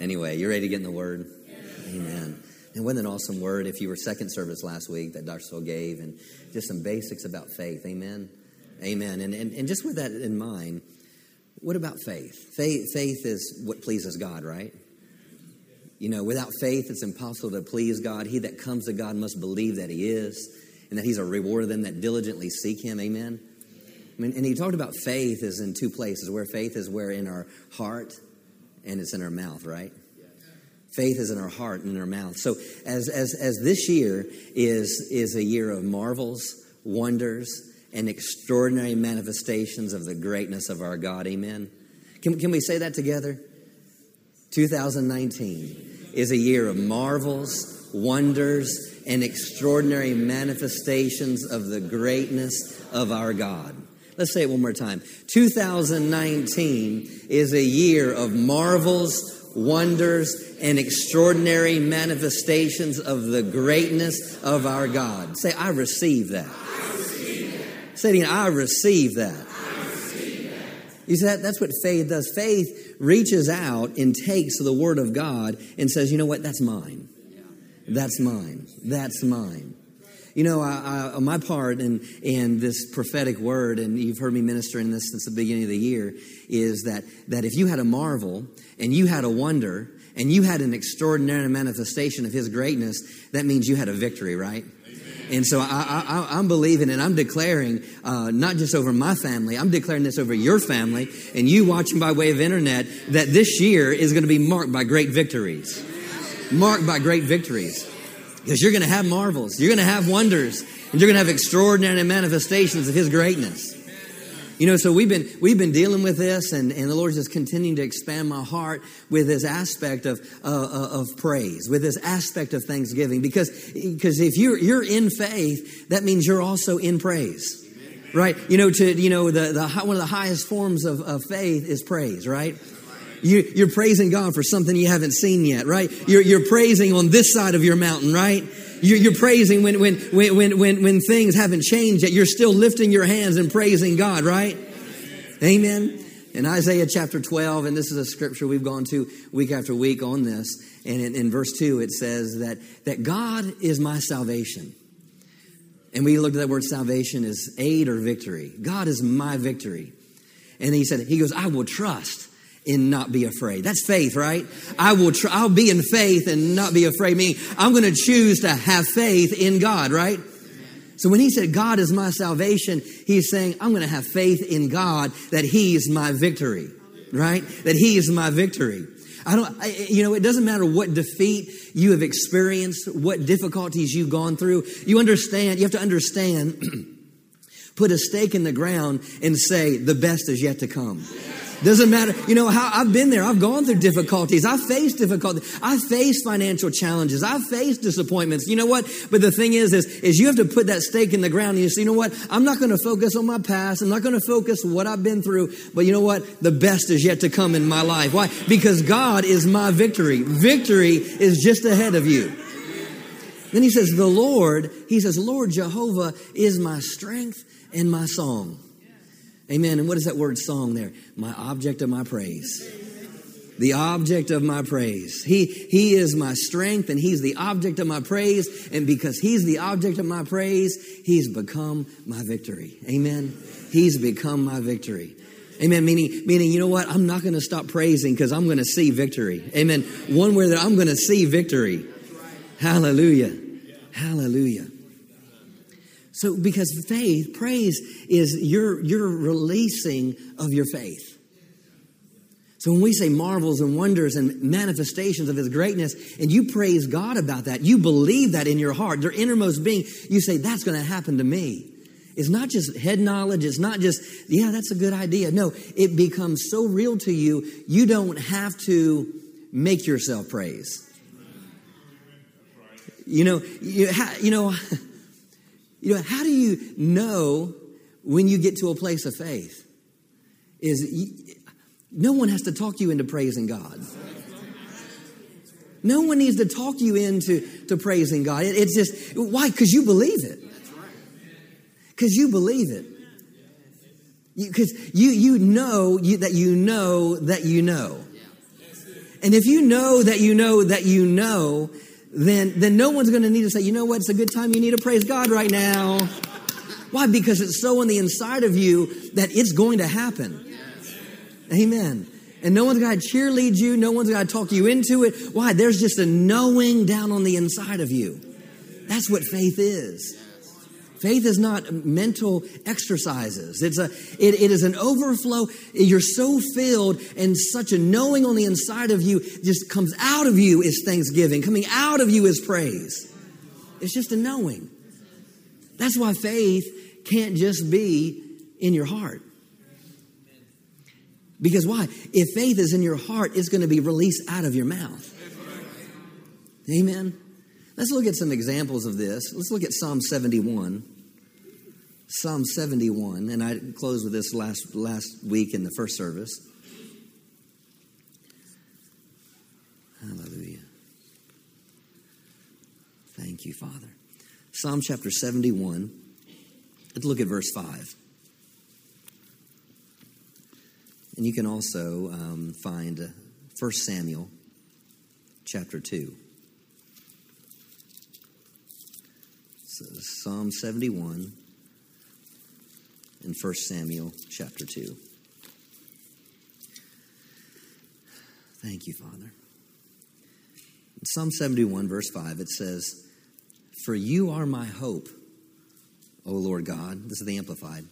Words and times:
Anyway, 0.00 0.36
you're 0.36 0.50
ready 0.50 0.62
to 0.62 0.68
get 0.68 0.76
in 0.76 0.82
the 0.82 0.90
Word? 0.90 1.26
Amen. 1.88 2.42
And 2.74 2.84
wasn't 2.84 3.06
an 3.06 3.12
awesome 3.12 3.40
word 3.40 3.66
if 3.66 3.80
you 3.80 3.88
were 3.88 3.96
second 3.96 4.30
service 4.30 4.62
last 4.62 4.90
week 4.90 5.14
that 5.14 5.24
Dr. 5.24 5.40
Savelle 5.50 5.64
gave 5.64 5.98
and 5.98 6.18
just 6.52 6.68
some 6.68 6.82
basics 6.82 7.24
about 7.24 7.48
faith. 7.56 7.86
Amen. 7.86 8.28
Amen. 8.84 9.22
And, 9.22 9.32
and, 9.32 9.52
and 9.52 9.66
just 9.66 9.82
with 9.82 9.96
that 9.96 10.10
in 10.10 10.36
mind, 10.36 10.82
what 11.60 11.76
about 11.76 11.96
faith? 12.04 12.34
faith? 12.54 12.92
Faith 12.92 13.24
is 13.24 13.62
what 13.64 13.80
pleases 13.80 14.18
God, 14.18 14.44
right? 14.44 14.74
You 15.98 16.10
know, 16.10 16.22
without 16.22 16.50
faith, 16.60 16.90
it's 16.90 17.02
impossible 17.02 17.52
to 17.52 17.62
please 17.62 18.00
God. 18.00 18.26
He 18.26 18.40
that 18.40 18.58
comes 18.58 18.84
to 18.84 18.92
God 18.92 19.16
must 19.16 19.40
believe 19.40 19.76
that 19.76 19.88
He 19.88 20.10
is 20.10 20.54
and 20.90 20.98
that 20.98 21.06
He's 21.06 21.16
a 21.16 21.24
rewarder 21.24 21.62
of 21.62 21.70
them 21.70 21.82
that 21.82 22.02
diligently 22.02 22.50
seek 22.50 22.84
Him. 22.84 23.00
Amen. 23.00 23.40
I 24.18 24.22
mean, 24.22 24.32
and 24.36 24.44
he 24.44 24.54
talked 24.54 24.74
about 24.74 24.94
faith 25.04 25.42
is 25.42 25.60
in 25.60 25.74
two 25.78 25.90
places. 25.90 26.30
Where 26.30 26.46
faith 26.46 26.72
is 26.74 26.88
where 26.88 27.10
in 27.10 27.26
our 27.26 27.46
heart 27.72 28.14
and 28.86 29.00
it's 29.00 29.14
in 29.14 29.22
our 29.22 29.30
mouth, 29.30 29.64
right? 29.64 29.92
Faith 30.92 31.18
is 31.18 31.30
in 31.30 31.38
our 31.38 31.48
heart 31.48 31.82
and 31.82 31.94
in 31.94 32.00
our 32.00 32.06
mouth. 32.06 32.36
So 32.38 32.54
as, 32.86 33.10
as, 33.10 33.34
as 33.38 33.60
this 33.62 33.88
year 33.88 34.24
is, 34.54 35.08
is 35.10 35.36
a 35.36 35.42
year 35.42 35.70
of 35.70 35.84
marvels, 35.84 36.64
wonders, 36.84 37.74
and 37.92 38.08
extraordinary 38.08 38.94
manifestations 38.94 39.92
of 39.92 40.04
the 40.04 40.14
greatness 40.14 40.70
of 40.70 40.80
our 40.80 40.96
God, 40.96 41.26
amen? 41.26 41.70
Can, 42.22 42.38
can 42.38 42.50
we 42.50 42.60
say 42.60 42.78
that 42.78 42.94
together? 42.94 43.38
2019 44.52 46.10
is 46.14 46.30
a 46.30 46.36
year 46.36 46.66
of 46.66 46.76
marvels, 46.76 47.90
wonders, 47.92 49.02
and 49.06 49.22
extraordinary 49.22 50.14
manifestations 50.14 51.44
of 51.44 51.66
the 51.66 51.80
greatness 51.80 52.82
of 52.92 53.12
our 53.12 53.32
God. 53.32 53.76
Let's 54.16 54.32
say 54.32 54.42
it 54.42 54.50
one 54.50 54.62
more 54.62 54.72
time. 54.72 55.02
2019 55.26 57.10
is 57.28 57.52
a 57.52 57.62
year 57.62 58.12
of 58.12 58.32
marvels, 58.32 59.52
wonders, 59.54 60.56
and 60.60 60.78
extraordinary 60.78 61.78
manifestations 61.78 62.98
of 62.98 63.24
the 63.24 63.42
greatness 63.42 64.42
of 64.42 64.64
our 64.66 64.88
God. 64.88 65.36
Say, 65.36 65.52
I 65.52 65.68
receive 65.68 66.30
that. 66.30 66.48
I 66.48 66.92
receive. 66.96 67.90
Say 67.94 68.10
again, 68.10 68.30
I 68.30 68.46
receive 68.46 69.16
that. 69.16 69.34
I 69.34 69.84
receive 69.84 70.50
that. 70.50 70.64
You 71.06 71.16
see, 71.16 71.26
that, 71.26 71.42
that's 71.42 71.60
what 71.60 71.70
faith 71.82 72.08
does. 72.08 72.32
Faith 72.34 72.96
reaches 72.98 73.50
out 73.50 73.98
and 73.98 74.14
takes 74.14 74.58
the 74.58 74.72
Word 74.72 74.98
of 74.98 75.12
God 75.12 75.58
and 75.76 75.90
says, 75.90 76.10
you 76.10 76.16
know 76.16 76.26
what, 76.26 76.42
that's 76.42 76.62
mine. 76.62 77.10
That's 77.86 78.18
mine. 78.18 78.66
That's 78.82 79.22
mine. 79.22 79.74
You 80.36 80.44
know, 80.44 80.60
I, 80.60 81.12
I, 81.14 81.18
my 81.18 81.38
part 81.38 81.80
in, 81.80 82.06
in 82.22 82.60
this 82.60 82.90
prophetic 82.94 83.38
word, 83.38 83.78
and 83.78 83.98
you've 83.98 84.18
heard 84.18 84.34
me 84.34 84.42
ministering 84.42 84.90
this 84.90 85.10
since 85.10 85.24
the 85.24 85.30
beginning 85.30 85.62
of 85.62 85.70
the 85.70 85.78
year, 85.78 86.12
is 86.50 86.82
that, 86.82 87.04
that 87.28 87.46
if 87.46 87.54
you 87.54 87.68
had 87.68 87.78
a 87.78 87.84
marvel 87.84 88.46
and 88.78 88.92
you 88.92 89.06
had 89.06 89.24
a 89.24 89.30
wonder 89.30 89.88
and 90.14 90.30
you 90.30 90.42
had 90.42 90.60
an 90.60 90.74
extraordinary 90.74 91.48
manifestation 91.48 92.26
of 92.26 92.34
His 92.34 92.50
greatness, 92.50 93.00
that 93.32 93.46
means 93.46 93.66
you 93.66 93.76
had 93.76 93.88
a 93.88 93.94
victory, 93.94 94.36
right? 94.36 94.62
And 95.30 95.46
so 95.46 95.58
I, 95.58 96.26
am 96.38 96.48
believing 96.48 96.90
and 96.90 97.00
I'm 97.00 97.14
declaring, 97.14 97.82
uh, 98.04 98.30
not 98.30 98.56
just 98.56 98.74
over 98.74 98.92
my 98.92 99.14
family, 99.14 99.56
I'm 99.56 99.70
declaring 99.70 100.02
this 100.02 100.18
over 100.18 100.34
your 100.34 100.60
family 100.60 101.08
and 101.34 101.48
you 101.48 101.64
watching 101.64 101.98
by 101.98 102.12
way 102.12 102.30
of 102.30 102.42
internet, 102.42 102.84
that 103.08 103.28
this 103.28 103.58
year 103.58 103.90
is 103.90 104.12
going 104.12 104.22
to 104.22 104.28
be 104.28 104.38
marked 104.38 104.70
by 104.70 104.84
great 104.84 105.08
victories. 105.08 105.82
Marked 106.52 106.86
by 106.86 106.98
great 106.98 107.22
victories. 107.22 107.90
Because 108.46 108.62
you're 108.62 108.70
going 108.70 108.82
to 108.82 108.88
have 108.88 109.04
marvels, 109.04 109.58
you're 109.58 109.68
going 109.70 109.84
to 109.84 109.92
have 109.92 110.08
wonders, 110.08 110.60
and 110.60 111.00
you're 111.00 111.08
going 111.08 111.14
to 111.14 111.18
have 111.18 111.28
extraordinary 111.28 112.00
manifestations 112.04 112.88
of 112.88 112.94
His 112.94 113.08
greatness. 113.08 113.74
You 114.58 114.68
know, 114.68 114.76
so 114.76 114.92
we've 114.92 115.08
been 115.08 115.28
we've 115.40 115.58
been 115.58 115.72
dealing 115.72 116.04
with 116.04 116.16
this, 116.16 116.52
and, 116.52 116.70
and 116.70 116.88
the 116.88 116.94
Lord's 116.94 117.16
just 117.16 117.32
continuing 117.32 117.74
to 117.74 117.82
expand 117.82 118.28
my 118.28 118.44
heart 118.44 118.82
with 119.10 119.26
this 119.26 119.44
aspect 119.44 120.06
of 120.06 120.20
uh, 120.44 120.48
uh, 120.48 121.00
of 121.00 121.08
praise, 121.16 121.68
with 121.68 121.82
this 121.82 121.98
aspect 122.04 122.54
of 122.54 122.62
thanksgiving. 122.62 123.20
Because 123.20 123.50
because 123.74 124.20
if 124.20 124.38
you're 124.38 124.56
you're 124.56 124.84
in 124.84 125.10
faith, 125.10 125.88
that 125.88 126.04
means 126.04 126.24
you're 126.24 126.40
also 126.40 126.78
in 126.78 127.00
praise, 127.00 127.68
right? 128.14 128.36
You 128.48 128.58
know, 128.58 128.70
to 128.70 128.92
you 128.92 129.10
know 129.10 129.32
the, 129.32 129.52
the 129.52 129.68
one 129.84 129.96
of 129.96 130.00
the 130.00 130.06
highest 130.06 130.46
forms 130.46 130.84
of, 130.84 131.00
of 131.00 131.24
faith 131.28 131.66
is 131.68 131.82
praise, 131.82 132.28
right? 132.28 132.56
You, 133.22 133.64
are 133.64 133.70
praising 133.70 134.10
God 134.10 134.34
for 134.34 134.42
something 134.42 134.76
you 134.76 134.88
haven't 134.88 135.12
seen 135.12 135.44
yet, 135.44 135.66
right? 135.66 135.90
You're, 136.08 136.22
you're 136.22 136.46
praising 136.46 136.92
on 136.92 137.10
this 137.10 137.32
side 137.32 137.54
of 137.54 137.64
your 137.64 137.76
mountain, 137.76 138.12
right? 138.12 138.44
You're, 138.82 138.98
you're 138.98 139.14
praising 139.14 139.62
when, 139.62 139.80
when, 139.80 139.98
when, 140.12 140.58
when, 140.58 140.82
when 140.82 141.00
things 141.00 141.34
haven't 141.34 141.62
changed 141.62 142.02
yet. 142.02 142.12
You're 142.12 142.26
still 142.26 142.52
lifting 142.52 142.92
your 142.92 143.04
hands 143.04 143.36
and 143.36 143.50
praising 143.50 143.96
God, 143.96 144.24
right? 144.24 144.56
Amen. 145.42 146.04
In 146.34 146.44
Isaiah 146.44 146.86
chapter 146.86 147.20
12, 147.20 147.64
and 147.64 147.76
this 147.76 147.90
is 147.90 147.96
a 147.96 148.04
scripture 148.04 148.46
we've 148.46 148.62
gone 148.62 148.84
to 148.90 149.08
week 149.32 149.52
after 149.52 149.74
week 149.74 150.02
on 150.02 150.22
this, 150.22 150.48
and 150.84 151.00
in, 151.00 151.14
in 151.14 151.30
verse 151.30 151.52
2 151.58 151.80
it 151.80 151.90
says 151.90 152.40
that, 152.40 152.58
that 152.84 153.02
God 153.02 153.62
is 153.62 153.80
my 153.80 153.98
salvation. 153.98 154.74
And 155.94 156.04
we 156.04 156.18
looked 156.18 156.36
at 156.36 156.40
that 156.40 156.48
word 156.50 156.62
salvation 156.62 157.24
as 157.24 157.48
aid 157.56 157.88
or 157.88 157.98
victory. 157.98 158.52
God 158.60 158.86
is 158.86 159.02
my 159.02 159.38
victory. 159.38 159.94
And 160.60 160.74
he 160.74 160.84
said, 160.84 161.00
He 161.06 161.18
goes, 161.18 161.32
I 161.32 161.46
will 161.46 161.64
trust 161.64 162.28
and 162.66 162.90
not 162.90 163.12
be 163.12 163.24
afraid. 163.24 163.64
That's 163.64 163.84
faith, 163.86 164.16
right? 164.16 164.46
I 164.78 164.94
will 164.94 165.12
try, 165.12 165.30
I'll 165.32 165.48
be 165.48 165.70
in 165.70 165.82
faith 165.82 166.26
and 166.26 166.56
not 166.56 166.74
be 166.74 166.84
afraid. 166.84 167.16
Meaning 167.16 167.36
I'm 167.56 167.72
going 167.72 167.84
to 167.84 167.94
choose 167.94 168.40
to 168.40 168.48
have 168.48 168.86
faith 168.86 169.32
in 169.32 169.58
God, 169.58 169.92
right? 169.92 170.18
So 170.96 171.10
when 171.10 171.20
he 171.20 171.30
said 171.30 171.52
God 171.52 171.78
is 171.78 171.92
my 171.92 172.10
salvation, 172.10 172.82
he's 173.06 173.30
saying 173.30 173.56
I'm 173.60 173.70
going 173.70 173.82
to 173.82 173.88
have 173.88 174.06
faith 174.06 174.42
in 174.42 174.68
God 174.68 175.12
that 175.30 175.44
he's 175.44 175.90
my 175.90 176.12
victory, 176.12 176.70
right? 177.12 177.42
That 177.64 177.76
he 177.76 177.96
is 177.96 178.10
my 178.10 178.30
victory. 178.30 178.86
I 179.26 179.34
don't, 179.34 179.60
I, 179.60 179.66
you 179.88 180.04
know, 180.04 180.14
it 180.14 180.22
doesn't 180.22 180.44
matter 180.44 180.64
what 180.64 180.94
defeat 180.94 181.50
you 181.74 181.90
have 181.90 182.02
experienced, 182.02 182.88
what 182.94 183.26
difficulties 183.26 183.92
you've 183.92 184.08
gone 184.08 184.36
through. 184.36 184.64
You 184.86 185.00
understand, 185.00 185.58
you 185.58 185.64
have 185.64 185.72
to 185.72 185.80
understand, 185.80 186.62
put 187.76 187.90
a 187.90 187.98
stake 187.98 188.34
in 188.34 188.44
the 188.44 188.52
ground 188.52 189.00
and 189.22 189.36
say, 189.36 189.76
the 189.76 189.96
best 189.96 190.28
is 190.28 190.40
yet 190.42 190.60
to 190.60 190.68
come. 190.68 191.04
Doesn't 191.64 191.90
matter. 191.90 192.14
You 192.28 192.34
know, 192.34 192.48
how 192.48 192.70
I've 192.72 192.92
been 192.92 193.10
there. 193.10 193.24
I've 193.24 193.40
gone 193.40 193.64
through 193.64 193.76
difficulties. 193.76 194.44
I've 194.44 194.62
faced 194.62 194.98
difficulties. 194.98 195.58
I've 195.62 195.82
faced 195.82 196.24
financial 196.24 196.70
challenges. 196.70 197.22
I've 197.22 197.44
faced 197.44 197.82
disappointments. 197.82 198.46
You 198.46 198.56
know 198.56 198.66
what? 198.66 198.84
But 199.10 199.22
the 199.22 199.32
thing 199.32 199.54
is, 199.54 199.72
is, 199.72 199.86
is 199.86 200.18
you 200.18 200.26
have 200.26 200.36
to 200.36 200.44
put 200.44 200.66
that 200.66 200.82
stake 200.82 201.14
in 201.14 201.22
the 201.22 201.30
ground 201.30 201.52
and 201.52 201.60
you 201.60 201.70
say, 201.70 201.80
you 201.82 201.86
know 201.86 201.94
what? 201.94 202.12
I'm 202.30 202.44
not 202.44 202.58
going 202.58 202.70
to 202.70 202.78
focus 202.82 203.16
on 203.16 203.26
my 203.26 203.38
past. 203.38 203.82
I'm 203.82 203.88
not 203.88 204.02
going 204.02 204.18
to 204.18 204.26
focus 204.26 204.64
what 204.64 204.86
I've 204.86 205.02
been 205.02 205.22
through. 205.22 205.54
But 205.74 205.86
you 205.86 205.92
know 205.92 206.00
what? 206.00 206.40
The 206.40 206.52
best 206.52 206.90
is 206.90 207.04
yet 207.04 207.20
to 207.20 207.30
come 207.30 207.54
in 207.54 207.66
my 207.66 207.82
life. 207.82 208.12
Why? 208.12 208.30
Because 208.48 208.82
God 208.82 209.24
is 209.24 209.46
my 209.46 209.70
victory. 209.70 210.22
Victory 210.22 210.96
is 210.96 211.42
just 211.42 211.64
ahead 211.64 211.94
of 211.94 212.06
you. 212.06 212.32
Then 213.52 213.62
he 213.62 213.70
says, 213.70 213.90
the 213.96 214.06
Lord, 214.06 214.70
he 214.88 215.00
says, 215.00 215.16
Lord 215.16 215.50
Jehovah 215.50 216.12
is 216.34 216.58
my 216.58 216.80
strength 216.80 217.44
and 217.72 217.90
my 217.90 218.04
song. 218.04 218.58
Amen. 219.50 219.78
And 219.78 219.88
what 219.88 219.96
is 219.96 220.04
that 220.04 220.16
word 220.16 220.38
song 220.38 220.74
there? 220.74 220.92
My 221.16 221.32
object 221.32 221.82
of 221.82 221.88
my 221.88 222.02
praise. 222.02 222.68
The 223.58 223.72
object 223.74 224.30
of 224.30 224.42
my 224.42 224.62
praise. 224.62 225.22
He, 225.24 225.46
he 225.46 225.94
is 225.94 226.14
my 226.14 226.34
strength 226.34 226.90
and 226.90 226.98
he's 226.98 227.22
the 227.22 227.36
object 227.36 227.78
of 227.78 227.86
my 227.86 228.00
praise. 228.00 228.68
And 228.72 228.86
because 228.86 229.18
he's 229.18 229.44
the 229.44 229.58
object 229.58 229.98
of 229.98 230.04
my 230.04 230.24
praise, 230.24 231.00
he's 231.04 231.32
become 231.32 231.86
my 232.04 232.22
victory. 232.22 232.76
Amen. 232.88 233.36
He's 233.70 233.98
become 233.98 234.44
my 234.44 234.60
victory. 234.60 235.16
Amen. 235.62 235.84
Meaning, 235.86 236.26
meaning, 236.26 236.52
you 236.52 236.58
know 236.58 236.66
what? 236.66 236.88
I'm 236.88 237.06
not 237.06 237.22
going 237.22 237.34
to 237.34 237.40
stop 237.40 237.68
praising 237.68 238.12
because 238.12 238.32
I'm 238.32 238.44
going 238.44 238.58
to 238.58 238.64
see 238.64 238.90
victory. 238.90 239.50
Amen. 239.56 239.82
One 240.08 240.34
way 240.34 240.50
that 240.50 240.58
I'm 240.58 240.74
going 240.74 240.88
to 240.88 240.96
see 240.96 241.24
victory. 241.24 241.86
Hallelujah. 242.58 243.34
Hallelujah. 243.92 244.66
So, 246.16 246.34
because 246.34 246.86
faith, 246.88 247.34
praise 247.34 247.78
is 248.08 248.38
your, 248.40 248.82
your 248.82 249.06
releasing 249.06 250.16
of 250.38 250.50
your 250.50 250.64
faith. 250.64 251.18
So, 252.56 252.72
when 252.72 252.80
we 252.80 252.94
say 252.94 253.10
marvels 253.10 253.60
and 253.60 253.76
wonders 253.76 254.16
and 254.16 254.42
manifestations 254.42 255.28
of 255.28 255.36
His 255.36 255.50
greatness, 255.50 256.16
and 256.18 256.32
you 256.32 256.50
praise 256.50 256.86
God 256.86 257.18
about 257.18 257.44
that, 257.44 257.60
you 257.60 257.76
believe 257.76 258.32
that 258.32 258.46
in 258.46 258.58
your 258.58 258.72
heart, 258.72 259.02
your 259.02 259.12
innermost 259.12 259.62
being, 259.62 259.84
you 260.08 260.22
say, 260.22 260.38
That's 260.38 260.64
going 260.64 260.78
to 260.80 260.82
happen 260.82 261.18
to 261.18 261.24
me. 261.24 261.70
It's 262.16 262.30
not 262.30 262.48
just 262.48 262.78
head 262.78 262.98
knowledge. 262.98 263.44
It's 263.44 263.58
not 263.58 263.80
just, 263.80 264.00
yeah, 264.30 264.50
that's 264.50 264.70
a 264.70 264.74
good 264.74 264.94
idea. 264.94 265.30
No, 265.30 265.52
it 265.76 265.96
becomes 265.96 266.46
so 266.50 266.66
real 266.66 266.96
to 266.96 267.12
you, 267.12 267.46
you 267.68 267.84
don't 267.84 268.18
have 268.18 268.56
to 268.60 269.12
make 269.52 269.86
yourself 269.86 270.30
praise. 270.30 270.82
You 273.06 273.24
know, 273.24 273.42
you, 273.60 273.90
you 274.22 274.30
know, 274.30 274.54
You 275.86 275.94
know, 275.94 276.02
how 276.02 276.24
do 276.24 276.32
you 276.32 276.74
know 276.76 277.54
when 278.02 278.26
you 278.26 278.38
get 278.38 278.56
to 278.56 278.70
a 278.70 278.74
place 278.74 279.06
of 279.06 279.14
faith? 279.14 279.68
Is 280.58 280.84
you, 280.92 281.36
no 281.92 282.10
one 282.10 282.28
has 282.28 282.42
to 282.42 282.52
talk 282.52 282.80
you 282.80 282.90
into 282.90 283.04
praising 283.04 283.46
God. 283.46 283.78
No 285.84 286.00
one 286.00 286.18
needs 286.18 286.38
to 286.38 286.44
talk 286.44 286.80
you 286.80 286.96
into 286.96 287.66
to 287.68 287.76
praising 287.76 288.24
God. 288.24 288.42
It, 288.42 288.56
it's 288.56 288.74
just 288.74 289.16
why? 289.16 289.48
Because 289.48 289.70
you 289.70 289.84
believe 289.84 290.24
it. 290.24 290.40
Because 291.90 292.14
you 292.14 292.32
believe 292.32 292.72
it. 292.72 292.84
Because 294.34 294.72
you, 294.92 295.10
you, 295.10 295.34
you 295.34 295.38
know 295.38 296.00
you, 296.02 296.16
that 296.16 296.32
you 296.32 296.56
know 296.56 297.14
that 297.14 297.44
you 297.44 297.62
know. 297.62 298.00
And 299.22 299.34
if 299.34 299.46
you 299.46 299.62
know 299.62 300.02
that 300.02 300.18
you 300.18 300.34
know 300.34 300.64
that 300.64 300.84
you 300.84 301.06
know, 301.06 301.70
then, 302.16 302.58
then 302.58 302.78
no 302.78 302.90
one's 302.90 303.10
going 303.10 303.22
to 303.22 303.30
need 303.30 303.42
to 303.42 303.50
say, 303.50 303.60
you 303.60 303.72
know 303.72 303.84
what, 303.84 303.96
it's 303.96 304.08
a 304.08 304.14
good 304.14 304.32
time 304.32 304.54
you 304.54 304.60
need 304.60 304.70
to 304.70 304.78
praise 304.78 305.04
God 305.04 305.28
right 305.28 305.50
now. 305.50 305.98
Why? 306.90 307.06
Because 307.06 307.42
it's 307.42 307.60
so 307.60 307.82
on 307.82 307.88
the 307.88 307.98
inside 307.98 308.42
of 308.42 308.56
you 308.56 308.86
that 309.12 309.28
it's 309.32 309.52
going 309.52 309.78
to 309.78 309.86
happen. 309.86 310.42
Amen. 311.52 312.06
And 312.42 312.54
no 312.54 312.64
one's 312.64 312.78
got 312.78 312.92
to 312.92 313.06
cheerlead 313.06 313.56
you. 313.56 313.76
No 313.76 313.90
one's 313.90 314.08
got 314.08 314.26
to 314.26 314.32
talk 314.32 314.50
you 314.50 314.66
into 314.66 315.04
it. 315.04 315.14
Why? 315.34 315.52
There's 315.52 315.78
just 315.78 315.98
a 315.98 316.06
knowing 316.06 316.86
down 316.86 317.12
on 317.12 317.22
the 317.22 317.36
inside 317.36 317.80
of 317.80 317.90
you. 317.90 318.18
That's 318.88 319.10
what 319.10 319.22
faith 319.22 319.58
is. 319.58 320.25
Faith 321.06 321.24
is 321.24 321.38
not 321.38 321.70
mental 321.70 322.42
exercises. 322.66 323.62
It's 323.62 323.78
a, 323.78 323.84
it, 324.18 324.42
it 324.42 324.50
is 324.50 324.64
an 324.64 324.74
overflow. 324.74 325.46
You're 325.72 326.00
so 326.00 326.40
filled 326.52 327.00
and 327.16 327.36
such 327.36 327.70
a 327.70 327.78
knowing 327.78 328.26
on 328.26 328.34
the 328.34 328.44
inside 328.44 328.90
of 328.90 329.02
you 329.02 329.20
just 329.20 329.70
comes 329.70 329.94
out 330.00 330.26
of 330.26 330.36
you 330.36 330.62
is 330.62 330.82
thanksgiving. 330.84 331.42
Coming 331.42 331.62
out 331.70 332.00
of 332.00 332.10
you 332.10 332.26
is 332.26 332.40
praise. 332.40 333.14
It's 333.80 333.94
just 333.94 334.10
a 334.10 334.16
knowing. 334.16 334.68
That's 335.76 335.96
why 335.96 336.12
faith 336.12 337.04
can't 337.04 337.36
just 337.36 337.70
be 337.70 338.20
in 338.58 338.74
your 338.74 338.86
heart. 338.86 339.22
Because 341.40 341.68
why? 341.68 341.86
If 342.12 342.34
faith 342.34 342.58
is 342.58 342.72
in 342.72 342.82
your 342.82 342.96
heart, 342.96 343.36
it's 343.36 343.48
going 343.48 343.60
to 343.60 343.68
be 343.68 343.78
released 343.78 344.28
out 344.28 344.44
of 344.44 344.56
your 344.56 344.66
mouth. 344.66 345.08
Amen. 346.68 347.16
Let's 347.76 347.92
look 347.92 348.06
at 348.06 348.16
some 348.16 348.32
examples 348.32 348.86
of 348.86 348.96
this. 348.96 349.32
Let's 349.32 349.52
look 349.52 349.62
at 349.62 349.72
Psalm 349.72 350.00
71. 350.00 350.95
Psalm 352.08 352.44
71, 352.44 353.28
and 353.30 353.42
I 353.42 353.58
closed 353.76 354.04
with 354.04 354.12
this 354.12 354.32
last 354.32 354.74
last 354.74 355.08
week 355.26 355.54
in 355.54 355.64
the 355.64 355.72
first 355.76 355.96
service. 355.96 356.38
Hallelujah. 360.00 360.60
Thank 363.16 363.44
you, 363.44 363.54
Father. 363.54 363.88
Psalm 364.52 364.80
chapter 364.80 365.10
71. 365.10 365.90
Let's 366.94 367.04
look 367.04 367.18
at 367.18 367.26
verse 367.26 367.50
5. 367.52 367.94
And 371.16 371.26
you 371.26 371.32
can 371.32 371.46
also 371.46 372.12
um, 372.12 372.52
find 372.62 373.00
uh, 373.00 373.06
1 373.58 373.72
Samuel 373.72 374.28
chapter 375.44 375.80
2. 375.80 376.14
So 379.64 379.84
Psalm 380.22 380.52
71 380.52 381.32
and 383.26 383.34
1 383.40 383.54
Samuel 383.54 384.12
chapter 384.30 384.64
2. 384.64 384.96
Thank 388.62 388.86
you, 388.86 388.94
Father. 388.94 389.32
In 390.94 391.04
Psalm 391.04 391.30
71, 391.30 391.88
verse 391.88 392.08
5, 392.14 392.38
it 392.38 392.48
says, 392.48 393.04
For 393.84 393.94
you 393.94 394.30
are 394.30 394.46
my 394.46 394.64
hope, 394.64 395.08
O 396.24 396.32
Lord 396.32 396.64
God. 396.64 397.04
This 397.04 397.20
is 397.20 397.26
the 397.26 397.36
Amplified. 397.36 397.84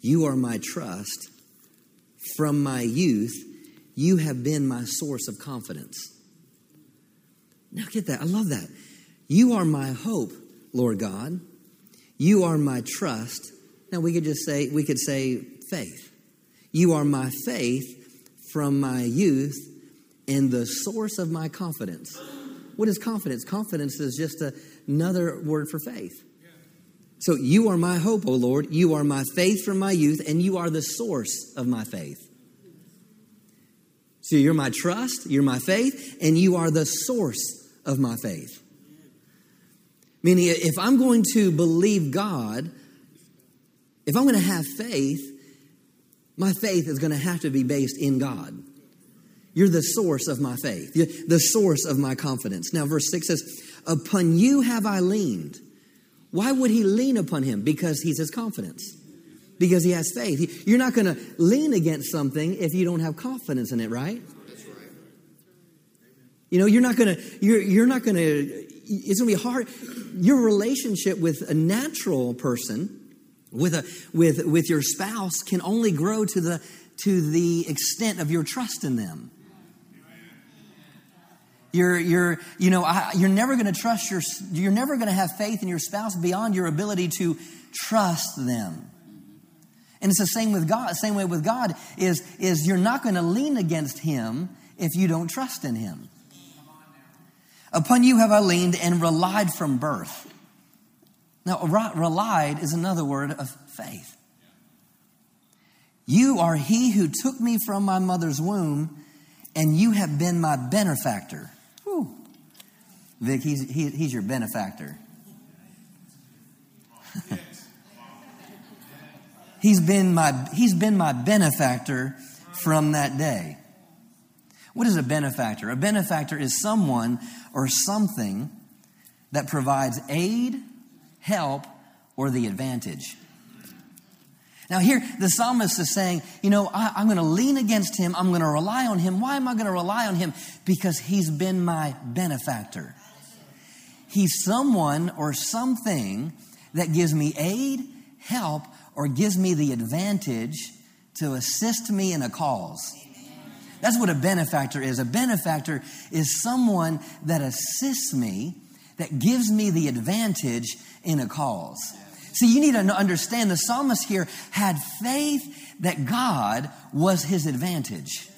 You 0.00 0.26
are 0.26 0.36
my 0.36 0.60
trust. 0.62 1.30
From 2.36 2.62
my 2.62 2.82
youth, 2.82 3.34
you 3.96 4.18
have 4.18 4.44
been 4.44 4.66
my 4.66 4.84
source 4.84 5.26
of 5.28 5.38
confidence. 5.38 5.96
Now, 7.72 7.84
get 7.90 8.06
that. 8.06 8.20
I 8.20 8.24
love 8.24 8.48
that. 8.50 8.68
You 9.26 9.54
are 9.54 9.64
my 9.64 9.90
hope, 9.90 10.32
Lord 10.72 11.00
God. 11.00 11.40
You 12.16 12.44
are 12.44 12.56
my 12.56 12.82
trust. 12.86 13.52
Now, 13.90 14.00
we 14.00 14.12
could 14.12 14.24
just 14.24 14.44
say, 14.44 14.68
we 14.68 14.84
could 14.84 14.98
say 14.98 15.42
faith. 15.70 16.12
You 16.72 16.92
are 16.92 17.04
my 17.04 17.30
faith 17.44 17.84
from 18.52 18.80
my 18.80 19.02
youth 19.02 19.56
and 20.26 20.50
the 20.50 20.66
source 20.66 21.18
of 21.18 21.30
my 21.30 21.48
confidence. 21.48 22.16
What 22.76 22.88
is 22.88 22.98
confidence? 22.98 23.44
Confidence 23.44 23.98
is 23.98 24.16
just 24.16 24.40
a, 24.42 24.54
another 24.86 25.40
word 25.42 25.68
for 25.70 25.78
faith. 25.78 26.12
So 27.20 27.34
you 27.34 27.68
are 27.70 27.76
my 27.76 27.98
hope, 27.98 28.26
O 28.26 28.32
Lord. 28.32 28.68
You 28.70 28.94
are 28.94 29.04
my 29.04 29.24
faith 29.34 29.64
from 29.64 29.78
my 29.78 29.90
youth, 29.90 30.20
and 30.28 30.40
you 30.40 30.58
are 30.58 30.70
the 30.70 30.82
source 30.82 31.52
of 31.56 31.66
my 31.66 31.84
faith. 31.84 32.18
So 34.20 34.36
you're 34.36 34.54
my 34.54 34.70
trust, 34.70 35.26
you're 35.26 35.42
my 35.42 35.58
faith, 35.58 36.18
and 36.20 36.38
you 36.38 36.56
are 36.56 36.70
the 36.70 36.84
source 36.84 37.66
of 37.84 37.98
my 37.98 38.16
faith. 38.22 38.62
Meaning, 40.22 40.46
if 40.48 40.78
I'm 40.78 40.98
going 40.98 41.24
to 41.32 41.50
believe 41.50 42.10
God, 42.10 42.70
if 44.08 44.16
I'm 44.16 44.22
going 44.22 44.34
to 44.34 44.40
have 44.40 44.66
faith, 44.66 45.20
my 46.38 46.54
faith 46.54 46.88
is 46.88 46.98
going 46.98 47.10
to 47.10 47.18
have 47.18 47.40
to 47.40 47.50
be 47.50 47.62
based 47.62 47.98
in 48.00 48.18
God. 48.18 48.56
You're 49.52 49.68
the 49.68 49.82
source 49.82 50.28
of 50.28 50.40
my 50.40 50.56
faith, 50.56 50.94
the 50.94 51.38
source 51.38 51.84
of 51.84 51.98
my 51.98 52.14
confidence. 52.14 52.72
Now, 52.72 52.86
verse 52.86 53.10
6 53.10 53.26
says, 53.26 53.42
Upon 53.86 54.38
you 54.38 54.62
have 54.62 54.86
I 54.86 55.00
leaned. 55.00 55.58
Why 56.30 56.52
would 56.52 56.70
he 56.70 56.84
lean 56.84 57.18
upon 57.18 57.42
him? 57.42 57.62
Because 57.64 58.00
he's 58.00 58.18
his 58.18 58.30
confidence. 58.30 58.96
Because 59.58 59.84
he 59.84 59.90
has 59.90 60.10
faith. 60.14 60.66
You're 60.66 60.78
not 60.78 60.94
going 60.94 61.14
to 61.14 61.20
lean 61.36 61.74
against 61.74 62.10
something 62.10 62.54
if 62.54 62.72
you 62.72 62.86
don't 62.86 63.00
have 63.00 63.16
confidence 63.16 63.72
in 63.72 63.80
it, 63.80 63.90
right? 63.90 64.22
You 66.48 66.60
know, 66.60 66.66
you're 66.66 66.80
not 66.80 66.96
to, 67.08 67.22
you're, 67.42 67.60
you're 67.60 67.86
not 67.86 68.04
to, 68.16 68.66
it's 68.88 69.20
to 69.20 69.26
be 69.26 69.34
hard. 69.34 69.68
Your 70.14 70.40
relationship 70.40 71.18
with 71.18 71.42
a 71.50 71.52
natural 71.52 72.32
person, 72.32 72.97
with, 73.52 73.74
a, 73.74 73.84
with, 74.12 74.46
with 74.46 74.68
your 74.68 74.82
spouse, 74.82 75.42
can 75.42 75.62
only 75.62 75.92
grow 75.92 76.24
to 76.24 76.40
the, 76.40 76.62
to 77.04 77.30
the 77.30 77.68
extent 77.68 78.20
of 78.20 78.30
your 78.30 78.44
trust 78.44 78.84
in 78.84 78.96
them. 78.96 79.30
You're, 81.72 81.98
you're, 81.98 82.40
you 82.58 82.70
know, 82.70 82.82
I, 82.82 83.12
you're 83.14 83.28
never 83.28 83.54
going 83.54 83.72
to 83.72 83.78
trust 83.78 84.10
your, 84.10 84.22
you're 84.52 84.72
never 84.72 84.96
going 84.96 85.08
to 85.08 85.14
have 85.14 85.36
faith 85.36 85.62
in 85.62 85.68
your 85.68 85.78
spouse 85.78 86.16
beyond 86.16 86.54
your 86.54 86.66
ability 86.66 87.08
to 87.18 87.36
trust 87.74 88.36
them. 88.36 88.90
And 90.00 90.10
it's 90.10 90.18
the 90.18 90.26
same 90.26 90.52
with 90.52 90.68
God. 90.68 90.94
Same 90.96 91.14
way 91.14 91.24
with 91.24 91.44
God 91.44 91.74
is, 91.96 92.22
is 92.38 92.66
you're 92.66 92.76
not 92.76 93.02
going 93.02 93.16
to 93.16 93.22
lean 93.22 93.56
against 93.56 93.98
Him 93.98 94.48
if 94.78 94.94
you 94.94 95.08
don't 95.08 95.28
trust 95.28 95.64
in 95.64 95.74
Him. 95.74 96.08
Upon 97.72 98.02
you 98.02 98.18
have 98.18 98.30
I 98.30 98.40
leaned 98.40 98.76
and 98.80 99.02
relied 99.02 99.52
from 99.52 99.78
birth. 99.78 100.32
Now, 101.44 101.62
relied 101.62 102.62
is 102.62 102.72
another 102.72 103.04
word 103.04 103.32
of 103.32 103.48
faith. 103.76 104.16
You 106.06 106.38
are 106.38 106.56
he 106.56 106.90
who 106.90 107.08
took 107.08 107.38
me 107.38 107.58
from 107.66 107.82
my 107.84 107.98
mother's 107.98 108.40
womb, 108.40 109.04
and 109.54 109.76
you 109.76 109.92
have 109.92 110.18
been 110.18 110.40
my 110.40 110.56
benefactor. 110.56 111.50
Whew. 111.84 112.14
Vic, 113.20 113.42
he's, 113.42 113.70
he, 113.70 113.90
he's 113.90 114.12
your 114.12 114.22
benefactor. 114.22 114.98
he's, 119.60 119.80
been 119.80 120.14
my, 120.14 120.48
he's 120.54 120.74
been 120.74 120.96
my 120.96 121.12
benefactor 121.12 122.16
from 122.52 122.92
that 122.92 123.18
day. 123.18 123.58
What 124.74 124.86
is 124.86 124.96
a 124.96 125.02
benefactor? 125.02 125.70
A 125.70 125.76
benefactor 125.76 126.38
is 126.38 126.60
someone 126.60 127.18
or 127.52 127.68
something 127.68 128.50
that 129.32 129.48
provides 129.48 130.00
aid, 130.08 130.54
help, 131.20 131.64
or 132.16 132.30
the 132.30 132.46
advantage. 132.46 133.16
Now, 134.70 134.80
here 134.80 135.02
the 135.18 135.28
psalmist 135.28 135.78
is 135.78 135.94
saying, 135.94 136.22
you 136.42 136.50
know, 136.50 136.70
I, 136.72 137.00
am 137.00 137.06
going 137.06 137.16
to 137.16 137.22
lean 137.22 137.56
against 137.56 137.96
him. 137.96 138.14
I'm 138.14 138.28
going 138.28 138.42
to 138.42 138.46
rely 138.46 138.86
on 138.86 138.98
him. 138.98 139.20
Why 139.20 139.36
am 139.36 139.48
I 139.48 139.54
going 139.54 139.66
to 139.66 139.72
rely 139.72 140.06
on 140.06 140.14
him? 140.14 140.34
Because 140.66 140.98
he's 140.98 141.30
been 141.30 141.64
my 141.64 141.94
benefactor. 142.04 142.94
He's 144.08 144.42
someone 144.44 145.10
or 145.16 145.32
something 145.32 146.32
that 146.74 146.92
gives 146.92 147.14
me 147.14 147.34
aid, 147.38 147.80
help, 148.18 148.62
or 148.94 149.08
gives 149.08 149.38
me 149.38 149.54
the 149.54 149.72
advantage 149.72 150.72
to 151.14 151.32
assist 151.34 151.90
me 151.90 152.12
in 152.12 152.22
a 152.22 152.28
cause. 152.28 152.94
That's 153.80 153.98
what 153.98 154.10
a 154.10 154.14
benefactor 154.14 154.82
is. 154.82 154.98
A 154.98 155.04
benefactor 155.04 155.82
is 156.10 156.42
someone 156.42 157.00
that 157.24 157.40
assists 157.40 158.12
me, 158.12 158.56
that 158.98 159.18
gives 159.18 159.50
me 159.50 159.70
the 159.70 159.88
advantage 159.88 160.76
in 161.02 161.20
a 161.20 161.26
cause. 161.26 161.94
See, 162.32 162.52
you 162.52 162.60
need 162.60 162.72
to 162.72 162.80
understand 162.80 163.50
the 163.50 163.56
psalmist 163.56 164.06
here 164.06 164.28
had 164.50 164.76
faith 165.00 165.80
that 165.80 166.04
God 166.04 166.70
was 166.92 167.24
his 167.24 167.46
advantage. 167.46 168.28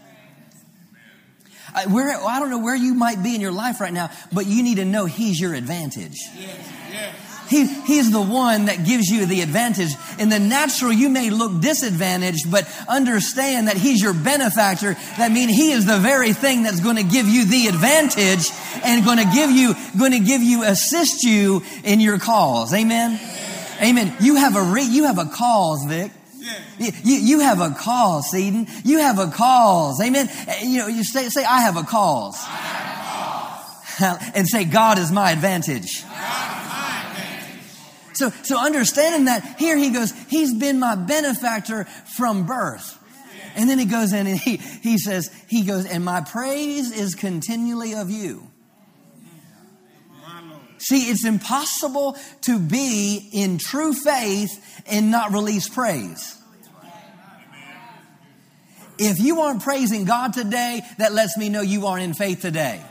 I, 1.75 1.87
where, 1.87 2.19
I 2.21 2.40
don't 2.40 2.50
know 2.50 2.59
where 2.59 2.75
you 2.75 2.95
might 2.95 3.23
be 3.23 3.35
in 3.35 3.40
your 3.40 3.52
life 3.52 3.81
right 3.81 3.93
now, 3.93 4.11
but 4.33 4.47
you 4.47 4.62
need 4.62 4.76
to 4.76 4.85
know 4.85 5.07
he's 5.07 5.40
your 5.40 5.55
advantage. 5.55 6.17
Yes, 6.37 6.73
yes. 6.90 7.30
He, 7.50 7.66
he's 7.66 8.12
the 8.12 8.23
one 8.23 8.66
that 8.66 8.85
gives 8.85 9.09
you 9.09 9.26
the 9.26 9.40
advantage. 9.40 9.90
In 10.21 10.28
the 10.28 10.38
natural, 10.38 10.92
you 10.92 11.09
may 11.09 11.30
look 11.30 11.61
disadvantaged, 11.61 12.49
but 12.49 12.69
understand 12.88 13.66
that 13.66 13.76
He's 13.76 14.00
your 14.00 14.14
benefactor. 14.14 14.95
That 15.19 15.33
means 15.33 15.50
He 15.50 15.73
is 15.73 15.85
the 15.85 15.99
very 15.99 16.33
thing 16.33 16.62
that's 16.62 16.78
going 16.78 16.95
to 16.95 17.02
give 17.02 17.26
you 17.26 17.45
the 17.45 17.66
advantage 17.66 18.49
and 18.85 19.04
going 19.04 19.19
to 19.19 19.28
give 19.35 19.50
you, 19.50 19.75
going 19.99 20.12
to 20.12 20.21
give 20.21 20.42
you, 20.42 20.62
assist 20.62 21.25
you 21.25 21.64
in 21.83 21.99
your 21.99 22.21
cause. 22.21 22.73
Amen. 22.73 23.19
Amen. 23.83 24.16
You 24.21 24.37
have 24.37 24.54
a 24.54 24.62
re, 24.62 24.85
you 24.85 25.04
have 25.04 25.19
a 25.19 25.25
cause, 25.25 25.85
Vic. 25.88 26.12
You, 26.78 26.92
you, 27.02 27.14
you 27.16 27.40
have 27.40 27.61
a 27.61 27.71
cause, 27.71 28.33
Eden. 28.33 28.69
You 28.85 28.99
have 28.99 29.19
a 29.19 29.26
cause. 29.26 30.00
Amen. 30.00 30.28
Eh, 30.47 30.66
you 30.66 30.78
know, 30.78 30.87
you 30.87 31.02
say, 31.02 31.28
say 31.28 31.45
I 31.45 31.62
have 31.62 31.76
a 31.76 31.83
cause. 31.83 32.38
and 34.37 34.49
say, 34.49 34.64
God 34.64 35.00
is 35.00 35.11
my 35.11 35.33
advantage. 35.33 36.04
So, 38.21 38.29
so 38.43 38.59
understanding 38.59 39.25
that 39.25 39.59
here 39.59 39.79
he 39.79 39.89
goes, 39.89 40.12
he's 40.29 40.53
been 40.53 40.79
my 40.79 40.95
benefactor 40.95 41.85
from 41.85 42.45
birth. 42.45 42.99
And 43.57 43.69
then 43.69 43.79
he 43.79 43.87
goes 43.87 44.12
in 44.12 44.27
and 44.27 44.39
he, 44.39 44.59
he 44.59 44.99
says, 44.99 45.31
he 45.49 45.62
goes, 45.62 45.87
and 45.87 46.05
my 46.05 46.21
praise 46.21 46.93
is 46.93 47.15
continually 47.15 47.95
of 47.95 48.11
you. 48.11 48.47
See, 50.77 51.11
it's 51.11 51.25
impossible 51.25 52.19
to 52.43 52.59
be 52.59 53.31
in 53.33 53.57
true 53.57 53.95
faith 53.95 54.83
and 54.87 55.11
not 55.11 55.33
release 55.33 55.67
praise. 55.67 56.37
If 58.99 59.19
you 59.19 59.41
aren't 59.41 59.62
praising 59.62 60.05
God 60.05 60.35
today, 60.35 60.83
that 60.99 61.15
lets 61.15 61.39
me 61.39 61.49
know 61.49 61.62
you 61.62 61.87
aren't 61.87 62.03
in 62.03 62.12
faith 62.12 62.43
today. 62.43 62.83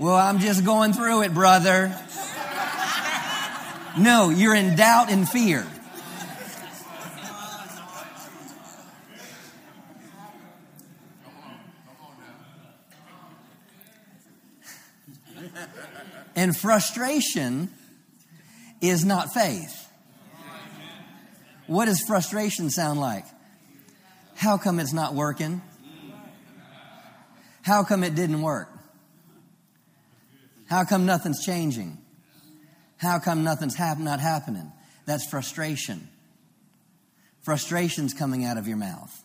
Well, 0.00 0.16
I'm 0.16 0.40
just 0.40 0.64
going 0.64 0.92
through 0.94 1.22
it, 1.22 1.32
brother. 1.32 1.96
No, 3.96 4.30
you're 4.30 4.54
in 4.54 4.74
doubt 4.76 5.10
and 5.10 5.28
fear. 5.28 5.66
And 16.36 16.56
frustration 16.56 17.70
is 18.80 19.04
not 19.04 19.32
faith. 19.32 19.88
What 21.66 21.86
does 21.86 22.00
frustration 22.00 22.70
sound 22.70 23.00
like? 23.00 23.24
How 24.34 24.58
come 24.58 24.80
it's 24.80 24.92
not 24.92 25.14
working? 25.14 25.62
How 27.62 27.84
come 27.84 28.02
it 28.04 28.14
didn't 28.14 28.42
work? 28.42 28.68
How 30.68 30.84
come 30.84 31.06
nothing's 31.06 31.44
changing? 31.44 32.03
How 32.96 33.18
come 33.18 33.44
nothing's 33.44 33.74
hap- 33.74 33.98
not 33.98 34.20
happening? 34.20 34.72
That's 35.06 35.26
frustration. 35.26 36.08
Frustration's 37.42 38.14
coming 38.14 38.44
out 38.44 38.56
of 38.56 38.66
your 38.66 38.76
mouth. 38.76 39.22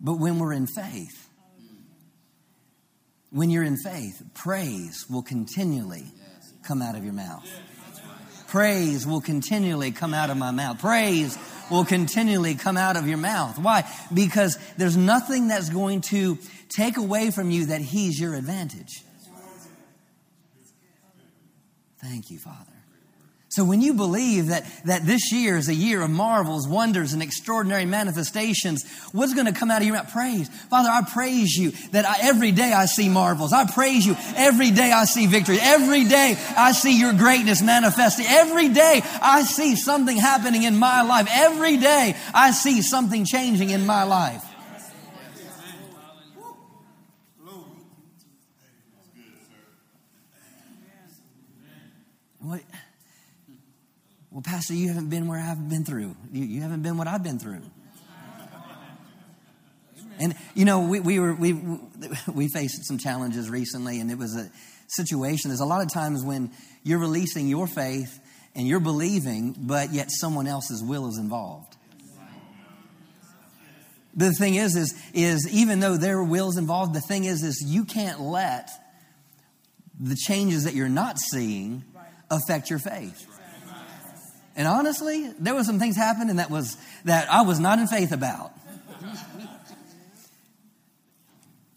But 0.00 0.14
when 0.14 0.38
we're 0.38 0.52
in 0.52 0.66
faith, 0.66 1.28
when 3.30 3.50
you're 3.50 3.64
in 3.64 3.76
faith, 3.76 4.22
praise 4.34 5.06
will 5.10 5.22
continually 5.22 6.04
come 6.62 6.80
out 6.80 6.94
of 6.94 7.04
your 7.04 7.12
mouth. 7.12 7.44
Praise 8.46 9.06
will 9.06 9.20
continually 9.20 9.90
come 9.90 10.14
out 10.14 10.30
of 10.30 10.36
my 10.36 10.50
mouth. 10.50 10.78
Praise 10.78 11.36
will 11.70 11.84
continually 11.84 12.54
come 12.54 12.76
out 12.76 12.96
of 12.96 13.06
your 13.06 13.18
mouth. 13.18 13.58
Why? 13.58 13.84
Because 14.14 14.58
there's 14.78 14.96
nothing 14.96 15.48
that's 15.48 15.68
going 15.68 16.00
to 16.02 16.38
take 16.68 16.96
away 16.96 17.30
from 17.30 17.50
you 17.50 17.66
that 17.66 17.80
He's 17.80 18.18
your 18.18 18.34
advantage. 18.34 19.02
Thank 22.00 22.30
you, 22.30 22.38
Father. 22.38 22.78
So 23.50 23.64
when 23.64 23.80
you 23.80 23.94
believe 23.94 24.48
that, 24.48 24.66
that 24.84 25.06
this 25.06 25.32
year 25.32 25.56
is 25.56 25.68
a 25.68 25.74
year 25.74 26.02
of 26.02 26.10
marvels, 26.10 26.68
wonders, 26.68 27.14
and 27.14 27.22
extraordinary 27.22 27.86
manifestations, 27.86 28.84
what's 29.12 29.32
going 29.32 29.46
to 29.46 29.52
come 29.52 29.70
out 29.70 29.80
of 29.80 29.86
your 29.86 29.96
mouth? 29.96 30.12
Praise. 30.12 30.50
Father, 30.68 30.90
I 30.90 31.00
praise 31.10 31.56
you 31.56 31.70
that 31.92 32.04
I, 32.04 32.28
every 32.28 32.52
day 32.52 32.74
I 32.74 32.84
see 32.84 33.08
marvels. 33.08 33.54
I 33.54 33.64
praise 33.64 34.04
you 34.04 34.16
every 34.36 34.70
day 34.70 34.92
I 34.92 35.06
see 35.06 35.26
victory. 35.26 35.58
Every 35.62 36.04
day 36.04 36.36
I 36.58 36.72
see 36.72 37.00
your 37.00 37.14
greatness 37.14 37.62
manifesting. 37.62 38.26
Every 38.28 38.68
day 38.68 39.00
I 39.22 39.42
see 39.44 39.76
something 39.76 40.18
happening 40.18 40.64
in 40.64 40.76
my 40.76 41.00
life. 41.00 41.26
Every 41.32 41.78
day 41.78 42.16
I 42.34 42.50
see 42.50 42.82
something 42.82 43.24
changing 43.24 43.70
in 43.70 43.86
my 43.86 44.04
life. 44.04 44.44
What? 52.40 52.60
Well, 54.38 54.44
Pastor, 54.44 54.72
you 54.72 54.86
haven't 54.86 55.10
been 55.10 55.26
where 55.26 55.40
I've 55.40 55.68
been 55.68 55.84
through. 55.84 56.14
You, 56.32 56.44
you 56.44 56.62
haven't 56.62 56.82
been 56.82 56.96
what 56.96 57.08
I've 57.08 57.24
been 57.24 57.40
through. 57.40 57.60
And 60.20 60.36
you 60.54 60.64
know, 60.64 60.82
we, 60.82 61.00
we 61.00 61.18
were 61.18 61.34
we 61.34 61.54
we 62.32 62.46
faced 62.46 62.84
some 62.86 62.98
challenges 62.98 63.50
recently, 63.50 63.98
and 63.98 64.12
it 64.12 64.16
was 64.16 64.36
a 64.36 64.48
situation. 64.86 65.50
There's 65.50 65.58
a 65.58 65.66
lot 65.66 65.82
of 65.82 65.92
times 65.92 66.22
when 66.22 66.52
you're 66.84 67.00
releasing 67.00 67.48
your 67.48 67.66
faith 67.66 68.16
and 68.54 68.68
you're 68.68 68.78
believing, 68.78 69.56
but 69.58 69.92
yet 69.92 70.06
someone 70.08 70.46
else's 70.46 70.84
will 70.84 71.08
is 71.08 71.18
involved. 71.18 71.74
The 74.14 74.30
thing 74.30 74.54
is, 74.54 74.76
is, 74.76 74.94
is 75.14 75.48
even 75.52 75.80
though 75.80 75.96
their 75.96 76.22
will 76.22 76.48
is 76.48 76.58
involved, 76.58 76.94
the 76.94 77.00
thing 77.00 77.24
is, 77.24 77.42
is 77.42 77.60
you 77.66 77.84
can't 77.84 78.20
let 78.20 78.70
the 79.98 80.14
changes 80.14 80.62
that 80.62 80.74
you're 80.74 80.88
not 80.88 81.18
seeing 81.18 81.82
affect 82.30 82.70
your 82.70 82.78
faith. 82.78 83.34
And 84.58 84.66
honestly, 84.66 85.32
there 85.38 85.54
were 85.54 85.62
some 85.62 85.78
things 85.78 85.94
happening 85.94 86.36
that 86.36 86.50
was 86.50 86.76
that 87.04 87.30
I 87.30 87.42
was 87.42 87.60
not 87.60 87.78
in 87.78 87.86
faith 87.86 88.10
about. 88.10 88.50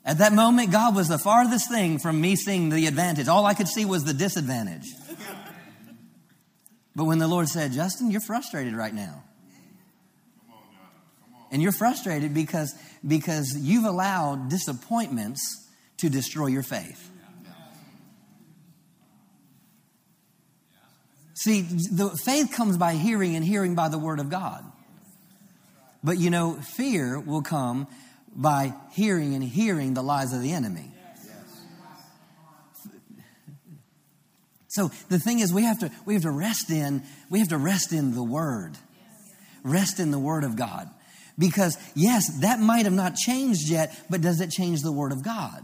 At 0.04 0.18
that 0.18 0.34
moment, 0.34 0.72
God 0.72 0.96
was 0.96 1.08
the 1.08 1.20
farthest 1.20 1.70
thing 1.70 2.00
from 2.00 2.20
me 2.20 2.36
seeing 2.36 2.70
the 2.70 2.88
advantage. 2.88 3.28
All 3.28 3.46
I 3.46 3.54
could 3.54 3.68
see 3.68 3.86
was 3.86 4.04
the 4.04 4.16
disadvantage. 4.16 4.88
But 6.96 7.06
when 7.06 7.20
the 7.20 7.28
Lord 7.28 7.48
said, 7.50 7.72
Justin, 7.72 8.10
you're 8.10 8.20
frustrated 8.20 8.74
right 8.74 8.94
now. 8.96 9.24
And 11.52 11.62
you're 11.62 11.72
frustrated 11.72 12.34
because, 12.34 12.74
because 13.08 13.56
you've 13.56 13.86
allowed 13.86 14.50
disappointments 14.50 15.70
to 15.98 16.10
destroy 16.10 16.48
your 16.48 16.64
faith. 16.64 17.11
See, 21.44 21.62
the 21.64 22.12
faith 22.24 22.52
comes 22.52 22.78
by 22.78 22.94
hearing 22.94 23.36
and 23.36 23.44
hearing 23.44 23.74
by 23.74 23.90
the 23.90 23.98
word 23.98 24.20
of 24.20 24.30
God. 24.30 24.64
But 26.04 26.20
you 26.20 26.30
know, 26.30 26.54
fear 26.54 27.20
will 27.20 27.42
come 27.42 27.88
by 28.36 28.76
hearing 28.92 29.34
and 29.34 29.44
hearing 29.44 29.96
the 29.96 30.04
lies 30.04 30.34
of 30.34 30.44
the 30.44 30.52
enemy. 30.52 30.92
So 34.68 34.92
the 35.10 35.18
thing 35.18 35.40
is 35.40 35.52
we 35.52 35.64
have 35.64 35.80
to 35.80 35.92
we 36.06 36.14
have 36.14 36.22
to 36.22 36.32
rest 36.32 36.70
in 36.70 37.02
we 37.32 37.40
have 37.40 37.50
to 37.50 37.58
rest 37.58 37.92
in 37.92 38.14
the 38.14 38.24
word. 38.24 38.78
Rest 39.64 40.00
in 40.00 40.12
the 40.12 40.20
word 40.20 40.44
of 40.44 40.56
God. 40.56 40.92
Because 41.40 41.76
yes, 41.96 42.42
that 42.42 42.60
might 42.60 42.86
have 42.86 42.94
not 42.94 43.16
changed 43.16 43.68
yet, 43.68 44.00
but 44.12 44.22
does 44.22 44.42
it 44.42 44.52
change 44.52 44.82
the 44.82 44.92
word 44.92 45.12
of 45.12 45.24
God? 45.24 45.64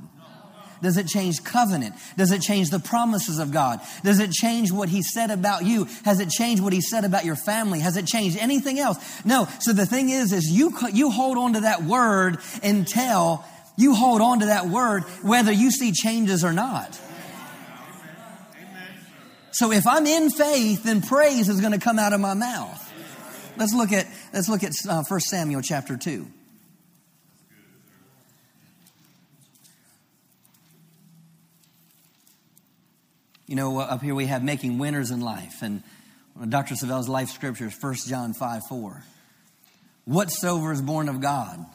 Does 0.82 0.98
it 0.98 1.08
change 1.08 1.44
covenant? 1.44 1.96
Does 2.18 2.32
it 2.32 2.42
change 2.42 2.70
the 2.70 2.80
promises 2.80 3.40
of 3.40 3.52
God? 3.52 3.82
Does 4.04 4.20
it 4.20 4.32
change 4.32 4.72
what 4.72 4.90
He 4.90 5.02
said 5.02 5.32
about 5.32 5.66
you? 5.66 5.88
Has 6.06 6.20
it 6.20 6.30
changed 6.30 6.64
what 6.64 6.74
He 6.74 6.82
said 6.82 7.06
about 7.06 7.26
your 7.26 7.36
family? 7.36 7.80
Has 7.80 7.98
it 7.98 8.06
changed 8.06 8.38
anything 8.38 8.80
else? 8.80 8.98
No. 9.26 9.48
So 9.60 9.74
the 9.74 9.86
thing 9.86 10.10
is, 10.10 10.34
is 10.34 10.50
you, 10.50 10.74
you 10.94 11.12
hold 11.12 11.38
on 11.38 11.54
to 11.54 11.62
that 11.62 11.84
word 11.84 12.38
until 12.64 13.44
you 13.78 13.94
hold 13.94 14.22
on 14.22 14.40
to 14.40 14.48
that 14.48 14.68
word 14.68 15.04
whether 15.22 15.52
you 15.52 15.72
see 15.72 15.92
changes 15.92 16.44
or 16.44 16.54
not. 16.54 17.00
So 19.52 19.72
if 19.72 19.88
I'm 19.88 20.06
in 20.06 20.30
faith, 20.30 20.84
then 20.84 21.02
praise 21.02 21.50
is 21.50 21.62
going 21.62 21.74
to 21.74 21.80
come 21.80 21.98
out 21.98 22.14
of 22.14 22.20
my 22.20 22.36
mouth. 22.36 22.84
Let's 23.58 23.74
look 23.74 23.92
at, 23.92 24.08
let's 24.32 24.50
look 24.50 24.64
at 24.64 24.74
uh, 24.88 25.04
1 25.08 25.20
Samuel 25.20 25.62
chapter 25.64 25.98
2. 25.98 26.28
You 33.48 33.56
know, 33.56 33.80
uh, 33.80 33.84
up 33.84 34.02
here 34.02 34.14
we 34.14 34.26
have 34.26 34.44
making 34.44 34.78
winners 34.78 35.10
in 35.10 35.22
life. 35.22 35.62
And 35.62 35.82
Dr. 36.50 36.76
Savelle's 36.76 37.08
life 37.08 37.30
scripture 37.30 37.68
is 37.68 37.78
1 37.82 37.96
John 38.08 38.34
5 38.34 38.62
4. 38.68 39.04
Whatsoever 40.06 40.72
is 40.74 40.82
born 40.82 41.10
of 41.10 41.22
God 41.22 41.66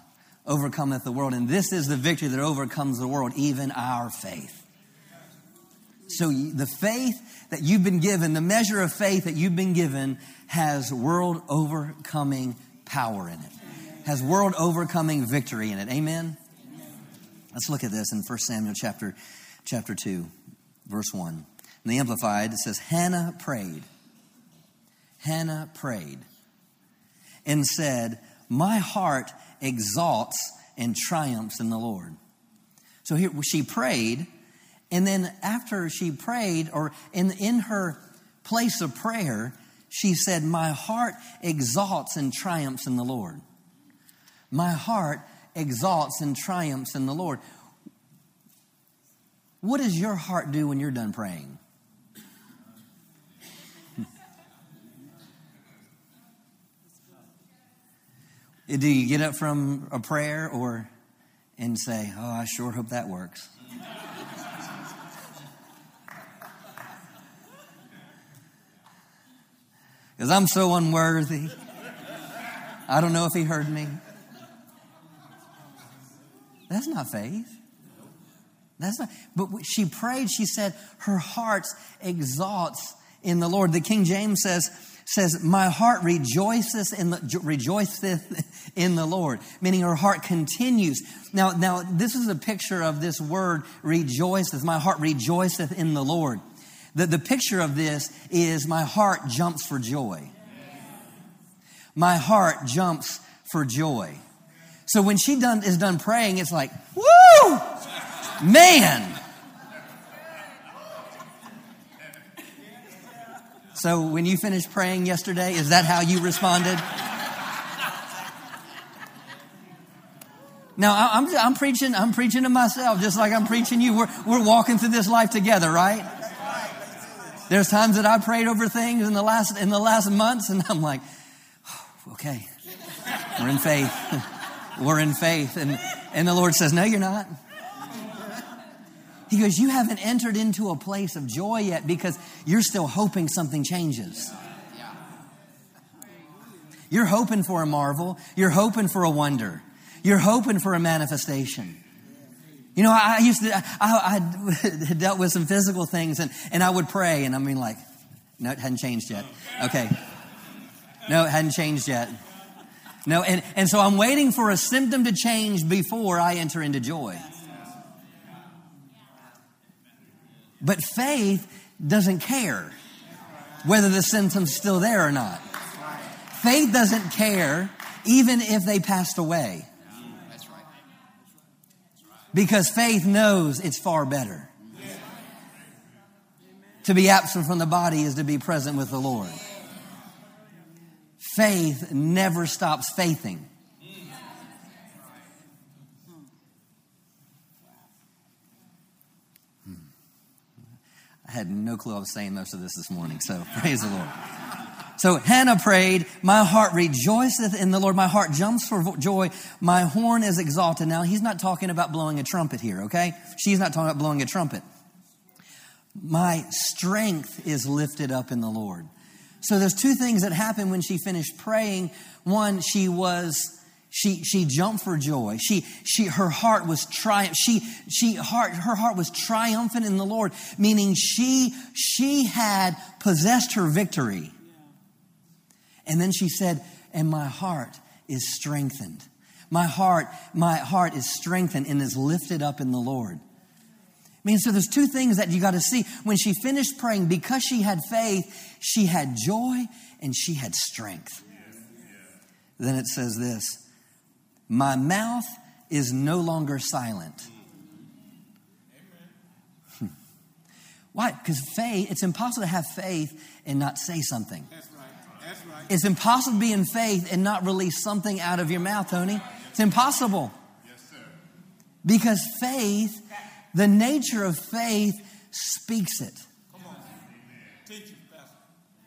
overcometh 0.46 1.04
the 1.04 1.12
world. 1.12 1.32
And 1.32 1.48
this 1.48 1.72
is 1.72 1.86
the 1.86 1.96
victory 1.96 2.28
that 2.28 2.40
overcomes 2.40 2.98
the 2.98 3.08
world, 3.08 3.32
even 3.36 3.70
our 3.72 4.10
faith. 4.10 4.58
So 6.08 6.30
the 6.30 6.66
faith 6.66 7.48
that 7.50 7.62
you've 7.62 7.84
been 7.84 8.00
given, 8.00 8.34
the 8.34 8.42
measure 8.42 8.80
of 8.80 8.92
faith 8.92 9.24
that 9.24 9.34
you've 9.34 9.56
been 9.56 9.72
given, 9.72 10.18
has 10.46 10.92
world 10.92 11.40
overcoming 11.48 12.54
power 12.84 13.28
in 13.28 13.40
it, 13.40 13.52
has 14.04 14.22
world 14.22 14.52
overcoming 14.58 15.26
victory 15.26 15.70
in 15.70 15.78
it. 15.78 15.88
Amen? 15.88 16.36
Let's 17.52 17.70
look 17.70 17.82
at 17.82 17.90
this 17.90 18.12
in 18.12 18.22
1 18.26 18.38
Samuel 18.38 18.74
chapter, 18.74 19.14
chapter 19.64 19.94
2, 19.94 20.26
verse 20.86 21.12
1. 21.14 21.46
In 21.84 21.90
the 21.90 21.98
Amplified, 21.98 22.52
it 22.52 22.58
says, 22.58 22.78
Hannah 22.78 23.34
prayed. 23.40 23.82
Hannah 25.18 25.70
prayed 25.74 26.18
and 27.44 27.66
said, 27.66 28.18
My 28.48 28.78
heart 28.78 29.30
exalts 29.60 30.38
and 30.76 30.96
triumphs 30.96 31.60
in 31.60 31.70
the 31.70 31.78
Lord. 31.78 32.16
So 33.04 33.16
here 33.16 33.30
she 33.42 33.62
prayed, 33.62 34.26
and 34.90 35.06
then 35.06 35.32
after 35.42 35.88
she 35.88 36.12
prayed, 36.12 36.70
or 36.72 36.92
in, 37.12 37.32
in 37.32 37.60
her 37.60 37.98
place 38.44 38.80
of 38.80 38.94
prayer, 38.94 39.52
she 39.88 40.14
said, 40.14 40.44
My 40.44 40.70
heart 40.70 41.14
exalts 41.42 42.16
and 42.16 42.32
triumphs 42.32 42.86
in 42.86 42.96
the 42.96 43.04
Lord. 43.04 43.40
My 44.50 44.70
heart 44.70 45.20
exalts 45.54 46.20
and 46.20 46.36
triumphs 46.36 46.94
in 46.94 47.06
the 47.06 47.14
Lord. 47.14 47.40
What 49.60 49.78
does 49.78 49.98
your 49.98 50.14
heart 50.14 50.50
do 50.50 50.68
when 50.68 50.80
you're 50.80 50.90
done 50.90 51.12
praying? 51.12 51.58
Do 58.78 58.88
you 58.88 59.06
get 59.06 59.20
up 59.20 59.34
from 59.36 59.88
a 59.90 60.00
prayer 60.00 60.48
or 60.48 60.88
and 61.58 61.78
say, 61.78 62.12
Oh, 62.16 62.30
I 62.30 62.44
sure 62.44 62.72
hope 62.72 62.88
that 62.88 63.08
works? 63.08 63.48
Because 70.14 70.30
I'm 70.30 70.46
so 70.46 70.74
unworthy. 70.76 71.48
I 72.88 73.00
don't 73.00 73.12
know 73.12 73.26
if 73.26 73.32
he 73.32 73.42
heard 73.42 73.68
me. 73.68 73.88
That's 76.68 76.86
not 76.86 77.10
faith. 77.10 77.48
That's 78.78 79.00
not, 79.00 79.08
but 79.34 79.48
she 79.64 79.84
prayed, 79.84 80.30
she 80.30 80.46
said, 80.46 80.74
her 80.98 81.18
heart 81.18 81.66
exalts 82.00 82.94
in 83.22 83.40
the 83.40 83.48
Lord. 83.48 83.72
The 83.72 83.80
King 83.80 84.04
James 84.04 84.42
says, 84.42 84.70
says, 85.04 85.42
My 85.42 85.68
heart 85.68 86.02
rejoiceth 86.02 86.98
in 86.98 87.10
the 87.10 87.40
rejoiceth 87.42 88.72
in 88.76 88.94
the 88.94 89.06
Lord, 89.06 89.40
meaning 89.60 89.80
her 89.80 89.94
heart 89.94 90.22
continues. 90.22 91.02
Now, 91.32 91.50
now 91.52 91.82
this 91.82 92.14
is 92.14 92.28
a 92.28 92.34
picture 92.34 92.82
of 92.82 93.00
this 93.00 93.20
word 93.20 93.62
rejoiceth. 93.82 94.64
My 94.64 94.78
heart 94.78 95.00
rejoiceth 95.00 95.78
in 95.78 95.94
the 95.94 96.04
Lord. 96.04 96.40
The, 96.94 97.06
the 97.06 97.18
picture 97.18 97.60
of 97.60 97.76
this 97.76 98.10
is 98.30 98.66
my 98.66 98.82
heart 98.82 99.26
jumps 99.28 99.66
for 99.66 99.78
joy. 99.78 100.30
My 101.94 102.16
heart 102.16 102.66
jumps 102.66 103.20
for 103.50 103.64
joy. 103.64 104.14
So 104.86 105.02
when 105.02 105.16
she 105.16 105.38
done 105.38 105.62
is 105.62 105.78
done 105.78 105.98
praying, 105.98 106.38
it's 106.38 106.52
like, 106.52 106.70
woo! 106.94 107.58
Man! 108.42 109.21
So 113.82 114.00
when 114.00 114.26
you 114.26 114.36
finished 114.36 114.70
praying 114.70 115.06
yesterday, 115.06 115.54
is 115.54 115.70
that 115.70 115.84
how 115.84 116.02
you 116.02 116.20
responded? 116.20 116.80
Now 120.76 121.10
I'm, 121.12 121.36
I'm 121.36 121.54
preaching. 121.54 121.92
I'm 121.92 122.12
preaching 122.12 122.44
to 122.44 122.48
myself, 122.48 123.00
just 123.00 123.18
like 123.18 123.32
I'm 123.32 123.44
preaching 123.44 123.80
you. 123.80 123.96
We're 123.96 124.08
we're 124.24 124.46
walking 124.46 124.78
through 124.78 124.90
this 124.90 125.08
life 125.08 125.30
together, 125.30 125.68
right? 125.68 126.08
There's 127.48 127.70
times 127.70 127.96
that 127.96 128.06
I 128.06 128.18
prayed 128.18 128.46
over 128.46 128.68
things 128.68 129.04
in 129.04 129.14
the 129.14 129.22
last 129.22 129.58
in 129.58 129.68
the 129.68 129.80
last 129.80 130.08
months, 130.08 130.48
and 130.48 130.62
I'm 130.68 130.80
like, 130.80 131.00
oh, 131.68 132.12
okay, 132.12 132.46
we're 133.40 133.48
in 133.48 133.58
faith. 133.58 133.92
we're 134.80 135.00
in 135.00 135.12
faith, 135.12 135.56
and 135.56 135.76
and 136.14 136.28
the 136.28 136.34
Lord 136.34 136.54
says, 136.54 136.72
no, 136.72 136.84
you're 136.84 137.00
not. 137.00 137.26
He 139.32 139.38
goes, 139.38 139.58
You 139.58 139.70
haven't 139.70 140.04
entered 140.04 140.36
into 140.36 140.68
a 140.68 140.76
place 140.76 141.16
of 141.16 141.26
joy 141.26 141.60
yet 141.60 141.86
because 141.86 142.18
you're 142.44 142.60
still 142.60 142.86
hoping 142.86 143.28
something 143.28 143.64
changes. 143.64 144.30
You're 146.90 147.06
hoping 147.06 147.42
for 147.42 147.62
a 147.62 147.66
marvel. 147.66 148.18
You're 148.36 148.50
hoping 148.50 148.88
for 148.88 149.04
a 149.04 149.10
wonder. 149.10 149.62
You're 150.02 150.18
hoping 150.18 150.58
for 150.58 150.74
a 150.74 150.78
manifestation. 150.78 151.82
You 152.74 152.82
know, 152.82 152.90
I, 152.90 153.20
used 153.22 153.42
to, 153.42 153.56
I, 153.80 154.20
I 154.20 154.94
dealt 154.94 155.18
with 155.18 155.32
some 155.32 155.46
physical 155.46 155.86
things 155.86 156.20
and, 156.20 156.30
and 156.52 156.62
I 156.62 156.68
would 156.68 156.90
pray 156.90 157.24
and 157.24 157.34
I 157.34 157.38
mean, 157.38 157.58
like, 157.58 157.78
no, 158.38 158.50
it 158.50 158.58
hadn't 158.58 158.78
changed 158.78 159.10
yet. 159.10 159.24
Okay. 159.64 159.88
No, 161.08 161.24
it 161.24 161.30
hadn't 161.30 161.52
changed 161.52 161.88
yet. 161.88 162.10
No, 163.06 163.22
and, 163.22 163.42
and 163.56 163.68
so 163.70 163.80
I'm 163.80 163.96
waiting 163.96 164.30
for 164.30 164.50
a 164.50 164.58
symptom 164.58 165.04
to 165.04 165.12
change 165.12 165.66
before 165.66 166.20
I 166.20 166.34
enter 166.34 166.60
into 166.60 166.80
joy. 166.80 167.18
But 170.62 170.82
faith 170.82 171.46
doesn't 171.84 172.20
care 172.20 172.72
whether 173.66 173.88
the 173.88 174.02
symptom's 174.02 174.54
still 174.54 174.80
there 174.80 175.06
or 175.06 175.12
not. 175.12 175.38
Faith 176.42 176.72
doesn't 176.72 177.10
care 177.10 177.70
even 178.04 178.40
if 178.40 178.64
they 178.64 178.78
passed 178.80 179.18
away. 179.18 179.66
Because 182.34 182.70
faith 182.70 183.04
knows 183.04 183.60
it's 183.60 183.78
far 183.78 184.06
better. 184.06 184.48
To 186.84 186.94
be 186.94 187.10
absent 187.10 187.46
from 187.46 187.58
the 187.58 187.66
body 187.66 188.02
is 188.02 188.16
to 188.16 188.24
be 188.24 188.38
present 188.38 188.76
with 188.76 188.90
the 188.90 188.98
Lord. 188.98 189.30
Faith 191.18 191.92
never 191.92 192.46
stops 192.46 192.92
faithing. 192.94 193.48
Had 201.32 201.50
no 201.50 201.76
clue 201.76 201.96
I 201.96 201.98
was 201.98 202.12
saying 202.12 202.34
most 202.34 202.52
of 202.52 202.60
this 202.60 202.76
this 202.76 202.90
morning, 202.90 203.18
so 203.20 203.42
praise 203.60 203.80
the 203.80 203.88
Lord. 203.88 204.08
So 204.98 205.16
Hannah 205.16 205.58
prayed, 205.58 206.06
My 206.22 206.44
heart 206.44 206.74
rejoiceth 206.74 207.58
in 207.60 207.70
the 207.70 207.80
Lord. 207.80 207.96
My 207.96 208.06
heart 208.06 208.32
jumps 208.32 208.68
for 208.68 208.96
joy. 208.98 209.30
My 209.60 209.82
horn 209.82 210.22
is 210.22 210.38
exalted. 210.38 210.86
Now, 210.86 211.02
he's 211.02 211.22
not 211.22 211.40
talking 211.40 211.70
about 211.70 211.90
blowing 211.90 212.20
a 212.20 212.22
trumpet 212.22 212.60
here, 212.60 212.82
okay? 212.82 213.14
She's 213.42 213.58
not 213.58 213.72
talking 213.72 213.90
about 213.90 213.98
blowing 213.98 214.22
a 214.22 214.26
trumpet. 214.26 214.62
My 216.00 216.44
strength 216.50 217.46
is 217.46 217.66
lifted 217.66 218.12
up 218.12 218.30
in 218.30 218.40
the 218.40 218.50
Lord. 218.50 218.86
So 219.40 219.58
there's 219.58 219.74
two 219.74 219.94
things 219.94 220.22
that 220.22 220.32
happened 220.32 220.70
when 220.70 220.82
she 220.82 220.98
finished 220.98 221.36
praying. 221.38 221.90
One, 222.24 222.60
she 222.60 222.88
was 222.88 223.58
she, 223.94 224.24
she 224.24 224.46
jumped 224.46 224.82
for 224.82 224.96
joy. 224.96 225.36
She, 225.38 225.66
she, 225.84 226.06
her 226.06 226.30
heart 226.30 226.66
was 226.66 226.86
triumph. 226.86 227.36
She, 227.36 227.60
she, 227.90 228.14
heart, 228.14 228.52
her 228.52 228.74
heart 228.74 228.96
was 228.96 229.10
triumphant 229.10 229.84
in 229.84 229.98
the 229.98 230.06
Lord, 230.06 230.32
meaning 230.56 230.94
she, 230.94 231.54
she 231.74 232.24
had 232.24 232.74
possessed 233.00 233.54
her 233.54 233.66
victory. 233.66 234.32
And 235.86 236.00
then 236.00 236.10
she 236.10 236.30
said, 236.30 236.64
and 236.94 237.10
my 237.10 237.26
heart 237.26 237.78
is 238.08 238.34
strengthened. 238.34 239.04
My 239.50 239.66
heart, 239.66 240.06
my 240.32 240.56
heart 240.56 240.94
is 240.94 241.12
strengthened 241.12 241.66
and 241.66 241.82
is 241.82 241.94
lifted 241.94 242.40
up 242.40 242.62
in 242.62 242.72
the 242.72 242.78
Lord. 242.78 243.20
I 243.20 244.20
mean, 244.24 244.38
so 244.38 244.52
there's 244.52 244.68
two 244.68 244.86
things 244.86 245.18
that 245.18 245.28
you 245.28 245.38
got 245.38 245.50
to 245.50 245.60
see. 245.60 245.84
When 246.04 246.16
she 246.16 246.32
finished 246.32 246.78
praying, 246.78 247.08
because 247.08 247.42
she 247.42 247.60
had 247.60 247.80
faith, 247.90 248.56
she 248.58 248.86
had 248.86 249.16
joy 249.22 249.66
and 250.00 250.16
she 250.16 250.32
had 250.32 250.54
strength. 250.54 251.22
Then 252.58 252.76
it 252.76 252.86
says 252.86 253.18
this 253.18 253.61
my 254.52 254.76
mouth 254.76 255.24
is 255.70 255.94
no 255.94 256.20
longer 256.20 256.58
silent. 256.58 257.26
Hmm. 259.78 259.86
Why? 260.92 261.12
Because 261.12 261.40
faith, 261.56 261.90
it's 261.90 262.02
impossible 262.02 262.42
to 262.46 262.52
have 262.52 262.66
faith 262.66 263.18
and 263.46 263.58
not 263.58 263.78
say 263.78 264.02
something. 264.02 264.46
That's 264.50 264.68
right. 264.72 264.84
That's 265.26 265.46
right. 265.46 265.64
It's 265.70 265.86
impossible 265.86 266.36
to 266.36 266.40
be 266.40 266.52
in 266.52 266.66
faith 266.66 267.10
and 267.10 267.24
not 267.24 267.46
release 267.46 267.82
something 267.82 268.20
out 268.20 268.40
of 268.40 268.50
your 268.50 268.60
mouth, 268.60 268.90
Tony. 268.90 269.22
It's 269.48 269.58
impossible. 269.58 270.30
Yes, 270.68 270.82
sir. 270.90 270.96
Because 271.86 272.20
faith, 272.38 273.00
the 273.54 273.66
nature 273.66 274.22
of 274.22 274.38
faith 274.38 274.94
speaks 275.30 276.02
it. 276.02 276.12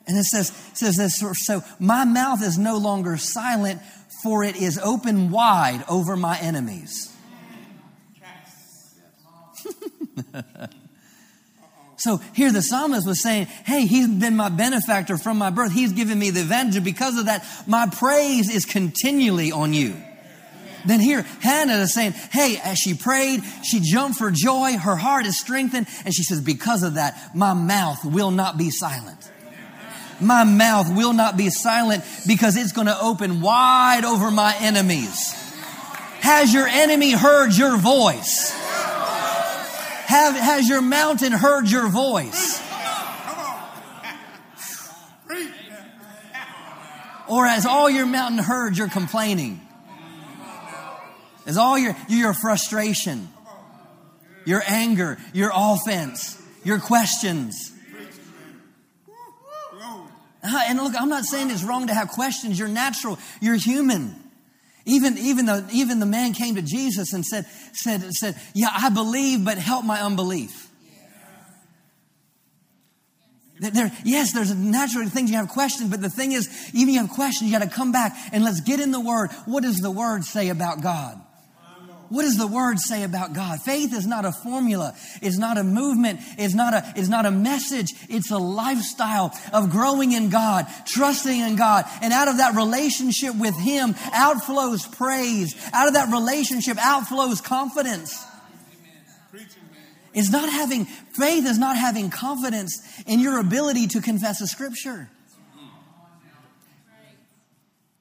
And 0.07 0.15
it 0.15 0.25
says, 0.25 0.49
it 0.71 0.77
says 0.77 0.95
this, 0.97 1.23
so 1.47 1.63
my 1.79 2.05
mouth 2.05 2.43
is 2.43 2.59
no 2.59 2.77
longer 2.77 3.17
silent, 3.17 3.81
for 4.23 4.43
it 4.43 4.55
is 4.55 4.79
open 4.79 5.31
wide 5.31 5.83
over 5.89 6.15
my 6.15 6.37
enemies. 6.39 7.15
so 11.97 12.17
here 12.33 12.51
the 12.51 12.61
psalmist 12.61 13.07
was 13.07 13.21
saying, 13.21 13.45
Hey, 13.45 13.85
he's 13.85 14.07
been 14.07 14.35
my 14.35 14.49
benefactor 14.49 15.17
from 15.17 15.37
my 15.37 15.49
birth. 15.49 15.71
He's 15.71 15.93
given 15.93 16.19
me 16.19 16.29
the 16.29 16.41
advantage. 16.41 16.83
Because 16.83 17.17
of 17.17 17.25
that, 17.25 17.45
my 17.67 17.87
praise 17.87 18.53
is 18.53 18.65
continually 18.65 19.51
on 19.51 19.73
you. 19.73 19.95
Then 20.85 20.99
here, 20.99 21.23
Hannah 21.41 21.77
is 21.77 21.93
saying, 21.93 22.11
Hey, 22.11 22.59
as 22.63 22.77
she 22.77 22.93
prayed, 22.93 23.41
she 23.63 23.79
jumped 23.79 24.19
for 24.19 24.31
joy. 24.31 24.77
Her 24.77 24.95
heart 24.95 25.25
is 25.25 25.39
strengthened. 25.39 25.87
And 26.05 26.13
she 26.13 26.23
says, 26.23 26.41
Because 26.41 26.83
of 26.83 26.93
that, 26.95 27.35
my 27.35 27.53
mouth 27.53 28.05
will 28.05 28.31
not 28.31 28.57
be 28.57 28.69
silent 28.69 29.31
my 30.21 30.43
mouth 30.43 30.93
will 30.95 31.13
not 31.13 31.37
be 31.37 31.49
silent 31.49 32.03
because 32.27 32.57
it's 32.57 32.71
going 32.71 32.87
to 32.87 32.99
open 32.99 33.41
wide 33.41 34.05
over 34.05 34.31
my 34.31 34.55
enemies. 34.59 35.33
Has 36.21 36.53
your 36.53 36.67
enemy 36.67 37.11
heard 37.11 37.55
your 37.55 37.77
voice? 37.77 38.51
Have, 40.07 40.35
has 40.35 40.69
your 40.69 40.81
mountain 40.81 41.31
heard 41.31 41.69
your 41.69 41.87
voice? 41.87 42.61
Or 47.27 47.47
has 47.47 47.65
all 47.65 47.89
your 47.89 48.05
mountain 48.05 48.37
heard 48.37 48.77
your 48.77 48.87
complaining? 48.87 49.61
Is 51.45 51.57
all 51.57 51.77
your, 51.77 51.95
your 52.07 52.33
frustration, 52.33 53.29
your 54.45 54.63
anger, 54.65 55.17
your 55.33 55.51
offense, 55.53 56.41
your 56.63 56.79
questions? 56.79 57.71
Uh-huh, 60.45 60.63
and 60.67 60.77
look, 60.77 60.93
I'm 60.95 61.09
not 61.09 61.25
saying 61.25 61.49
it's 61.49 61.63
wrong 61.63 61.87
to 61.87 61.93
have 61.93 62.09
questions. 62.09 62.59
You're 62.59 62.67
natural. 62.67 63.17
You're 63.41 63.55
human. 63.55 64.15
Even, 64.85 65.17
even, 65.17 65.47
the, 65.47 65.67
even 65.73 65.99
the 65.99 66.05
man 66.05 66.33
came 66.33 66.53
to 66.53 66.61
Jesus 66.61 67.13
and 67.13 67.25
said, 67.25 67.47
said, 67.73 68.13
said, 68.13 68.39
Yeah, 68.53 68.69
I 68.71 68.89
believe, 68.89 69.43
but 69.43 69.57
help 69.57 69.83
my 69.83 69.99
unbelief. 70.01 70.69
There, 73.59 73.91
yes, 74.03 74.33
there's 74.33 74.53
naturally 74.53 75.07
things 75.07 75.31
you 75.31 75.37
have 75.37 75.47
questions, 75.47 75.89
but 75.89 76.01
the 76.01 76.09
thing 76.09 76.33
is, 76.33 76.47
even 76.73 76.93
you 76.93 76.99
have 76.99 77.09
questions, 77.09 77.49
you 77.49 77.57
got 77.57 77.67
to 77.67 77.73
come 77.73 77.91
back 77.91 78.15
and 78.31 78.43
let's 78.43 78.59
get 78.61 78.79
in 78.79 78.91
the 78.91 78.99
Word. 78.99 79.31
What 79.45 79.63
does 79.63 79.77
the 79.77 79.89
Word 79.89 80.25
say 80.25 80.49
about 80.49 80.81
God? 80.81 81.19
What 82.09 82.21
does 82.21 82.37
the 82.37 82.47
word 82.47 82.79
say 82.79 83.03
about 83.03 83.33
God? 83.33 83.61
Faith 83.61 83.93
is 83.93 84.05
not 84.05 84.25
a 84.25 84.31
formula. 84.31 84.95
It's 85.21 85.37
not 85.37 85.57
a 85.57 85.63
movement. 85.63 86.19
It's 86.37 86.53
not 86.53 86.73
a, 86.73 86.93
it's 86.95 87.09
not 87.09 87.25
a 87.25 87.31
message. 87.31 87.93
It's 88.09 88.31
a 88.31 88.37
lifestyle 88.37 89.33
of 89.51 89.71
growing 89.71 90.11
in 90.11 90.29
God, 90.29 90.67
trusting 90.85 91.39
in 91.39 91.55
God. 91.55 91.85
And 92.01 92.13
out 92.13 92.27
of 92.27 92.37
that 92.37 92.55
relationship 92.55 93.35
with 93.35 93.57
Him 93.57 93.93
outflows 93.93 94.91
praise. 94.95 95.55
Out 95.73 95.87
of 95.87 95.95
that 95.95 96.11
relationship 96.11 96.77
outflows 96.77 97.43
confidence. 97.43 98.23
It's 100.13 100.29
not 100.29 100.49
having, 100.49 100.85
faith 100.85 101.45
is 101.45 101.57
not 101.57 101.75
having 101.75 102.09
confidence 102.09 102.81
in 103.05 103.19
your 103.19 103.39
ability 103.39 103.87
to 103.87 104.01
confess 104.01 104.41
a 104.41 104.47
scripture. 104.47 105.09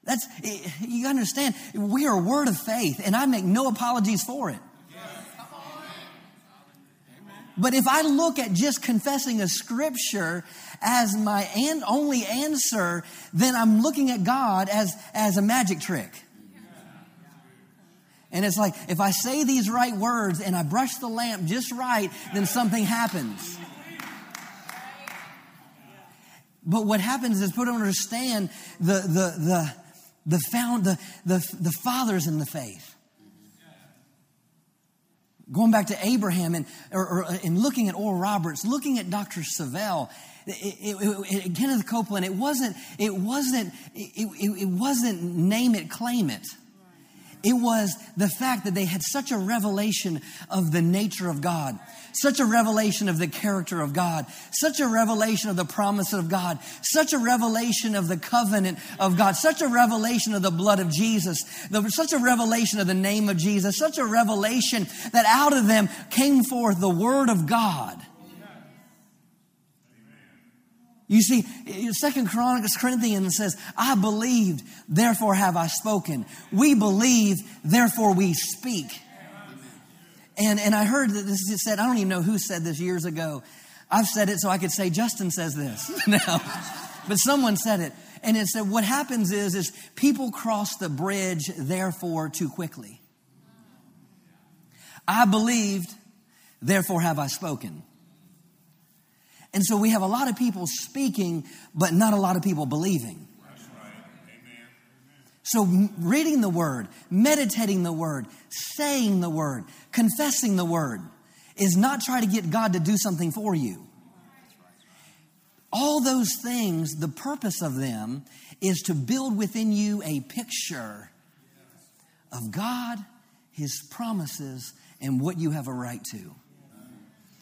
That's, 0.05 0.25
eh, 0.43 0.59
you 0.81 1.07
understand, 1.07 1.55
we 1.73 2.05
are 2.05 2.17
a 2.17 2.21
word 2.21 2.47
of 2.47 2.57
faith, 2.57 3.01
and 3.03 3.15
I 3.15 3.25
make 3.25 3.43
no 3.43 3.67
apologies 3.67 4.23
for 4.23 4.49
it. 4.49 4.59
But 7.57 7.73
if 7.73 7.87
I 7.87 8.01
look 8.01 8.37
at 8.37 8.51
just 8.51 8.83
confessing 8.83 9.41
a 9.41 9.47
scripture 9.47 10.43
as 10.81 11.15
my 11.15 11.43
and 11.55 11.83
only 11.87 12.25
answer, 12.25 13.03
then 13.33 13.55
I'm 13.55 13.81
looking 13.81 14.11
at 14.11 14.23
God 14.25 14.67
as, 14.67 14.93
as 15.13 15.37
a 15.37 15.41
magic 15.41 15.79
trick. 15.79 16.11
And 18.31 18.43
it's 18.43 18.57
like, 18.57 18.73
if 18.89 18.99
I 18.99 19.11
say 19.11 19.45
these 19.45 19.69
right 19.69 19.95
words 19.95 20.41
and 20.41 20.53
I 20.53 20.63
brush 20.63 20.95
the 20.95 21.07
lamp 21.07 21.45
just 21.45 21.71
right, 21.71 22.11
then 22.33 22.45
something 22.45 22.83
happens. 22.83 23.57
But 26.65 26.85
what 26.85 26.99
happens 26.99 27.41
is 27.41 27.51
don't 27.51 27.69
understand 27.69 28.49
the, 28.81 28.93
the, 28.93 29.35
the, 29.39 29.73
the, 30.25 30.39
found, 30.51 30.85
the, 30.85 30.97
the, 31.25 31.45
the 31.59 31.71
fathers 31.83 32.27
in 32.27 32.39
the 32.39 32.45
faith. 32.45 32.95
Going 35.51 35.69
back 35.69 35.87
to 35.87 35.97
Abraham 36.05 36.55
and, 36.55 36.65
or, 36.91 37.07
or, 37.07 37.25
and 37.43 37.59
looking 37.59 37.87
at 37.87 37.93
Oral 37.93 38.19
Roberts, 38.19 38.65
looking 38.65 38.97
at 38.97 39.11
Dr. 39.11 39.41
Savelle, 39.41 40.09
it, 40.47 40.75
it, 40.81 41.45
it, 41.45 41.55
Kenneth 41.55 41.87
Copeland, 41.87 42.25
it 42.25 42.33
wasn't, 42.33 42.75
it 42.97 43.13
wasn't, 43.13 43.71
it, 43.93 44.27
it 44.59 44.67
wasn't 44.67 45.21
name 45.21 45.75
it, 45.75 45.89
claim 45.89 46.31
it. 46.31 46.45
It 47.43 47.53
was 47.53 47.95
the 48.17 48.27
fact 48.27 48.65
that 48.65 48.73
they 48.73 48.85
had 48.85 49.03
such 49.03 49.31
a 49.31 49.37
revelation 49.37 50.21
of 50.49 50.71
the 50.71 50.81
nature 50.81 51.29
of 51.29 51.41
God, 51.41 51.77
such 52.15 52.39
a 52.39 52.45
revelation 52.45 53.09
of 53.09 53.19
the 53.19 53.27
character 53.27 53.81
of 53.81 53.93
God, 53.93 54.25
such 54.51 54.79
a 54.79 54.87
revelation 54.87 55.49
of 55.49 55.55
the 55.55 55.65
promise 55.65 56.13
of 56.13 56.29
God, 56.29 56.59
such 56.81 57.13
a 57.13 57.17
revelation 57.17 57.95
of 57.95 58.07
the 58.07 58.17
covenant 58.17 58.79
of 58.99 59.17
God, 59.17 59.35
such 59.35 59.61
a 59.61 59.67
revelation 59.67 60.33
of 60.33 60.41
the 60.41 60.51
blood 60.51 60.79
of 60.79 60.89
Jesus, 60.89 61.43
such 61.89 62.13
a 62.13 62.17
revelation 62.17 62.79
of 62.79 62.87
the 62.87 62.93
name 62.93 63.29
of 63.29 63.37
Jesus, 63.37 63.77
such 63.77 63.97
a 63.97 64.05
revelation 64.05 64.87
that 65.11 65.25
out 65.27 65.55
of 65.55 65.67
them 65.67 65.89
came 66.09 66.43
forth 66.43 66.79
the 66.79 66.89
word 66.89 67.29
of 67.29 67.45
God. 67.45 68.01
You 71.07 71.21
see, 71.21 71.43
Second 71.91 72.29
Corinthians 72.29 73.37
says, 73.37 73.55
I 73.77 73.93
believed, 73.93 74.63
therefore 74.89 75.35
have 75.35 75.55
I 75.55 75.67
spoken. 75.67 76.25
We 76.51 76.73
believe, 76.73 77.37
therefore 77.63 78.15
we 78.15 78.33
speak. 78.33 78.87
And, 80.37 80.59
and 80.59 80.75
I 80.75 80.85
heard 80.85 81.11
that 81.11 81.25
this 81.25 81.49
is 81.49 81.63
said, 81.63 81.79
I 81.79 81.87
don't 81.87 81.97
even 81.97 82.09
know 82.09 82.21
who 82.21 82.37
said 82.37 82.63
this 82.63 82.79
years 82.79 83.05
ago. 83.05 83.43
I've 83.89 84.07
said 84.07 84.29
it 84.29 84.39
so 84.39 84.49
I 84.49 84.57
could 84.57 84.71
say, 84.71 84.89
Justin 84.89 85.31
says 85.31 85.55
this 85.55 86.07
now. 86.07 86.41
but 87.07 87.15
someone 87.15 87.55
said 87.55 87.79
it. 87.79 87.93
And 88.23 88.35
it 88.35 88.47
said, 88.47 88.69
what 88.69 88.83
happens 88.83 89.31
is, 89.31 89.55
is 89.55 89.71
people 89.95 90.31
cross 90.31 90.77
the 90.77 90.89
bridge, 90.89 91.43
therefore, 91.57 92.29
too 92.29 92.49
quickly. 92.49 93.01
I 95.07 95.25
believed, 95.25 95.89
therefore 96.61 97.01
have 97.01 97.19
I 97.19 97.27
spoken. 97.27 97.83
And 99.53 99.63
so 99.63 99.77
we 99.77 99.91
have 99.91 100.01
a 100.01 100.07
lot 100.07 100.27
of 100.27 100.35
people 100.35 100.65
speaking, 100.67 101.45
but 101.73 101.93
not 101.93 102.13
a 102.13 102.17
lot 102.17 102.35
of 102.35 102.41
people 102.41 102.65
believing. 102.65 103.24
So, 105.47 105.63
reading 105.99 106.41
the 106.41 106.49
word, 106.49 106.87
meditating 107.11 107.83
the 107.83 107.93
word, 107.93 108.25
saying 108.49 109.21
the 109.21 109.29
word, 109.29 109.65
confessing 109.91 110.55
the 110.55 110.65
word 110.65 111.01
is 111.55 111.77
not 111.77 112.01
try 112.01 112.19
to 112.19 112.25
get 112.25 112.49
God 112.49 112.73
to 112.73 112.79
do 112.79 112.97
something 112.97 113.31
for 113.31 113.53
you. 113.53 113.85
All 115.71 116.01
those 116.01 116.29
things, 116.41 116.95
the 116.95 117.07
purpose 117.07 117.61
of 117.61 117.75
them 117.75 118.25
is 118.59 118.81
to 118.87 118.95
build 118.95 119.37
within 119.37 119.71
you 119.71 120.01
a 120.03 120.21
picture 120.21 121.11
of 122.31 122.49
God, 122.49 122.97
His 123.51 123.83
promises, 123.91 124.73
and 124.99 125.21
what 125.21 125.37
you 125.37 125.51
have 125.51 125.67
a 125.67 125.73
right 125.73 126.03
to. 126.11 126.33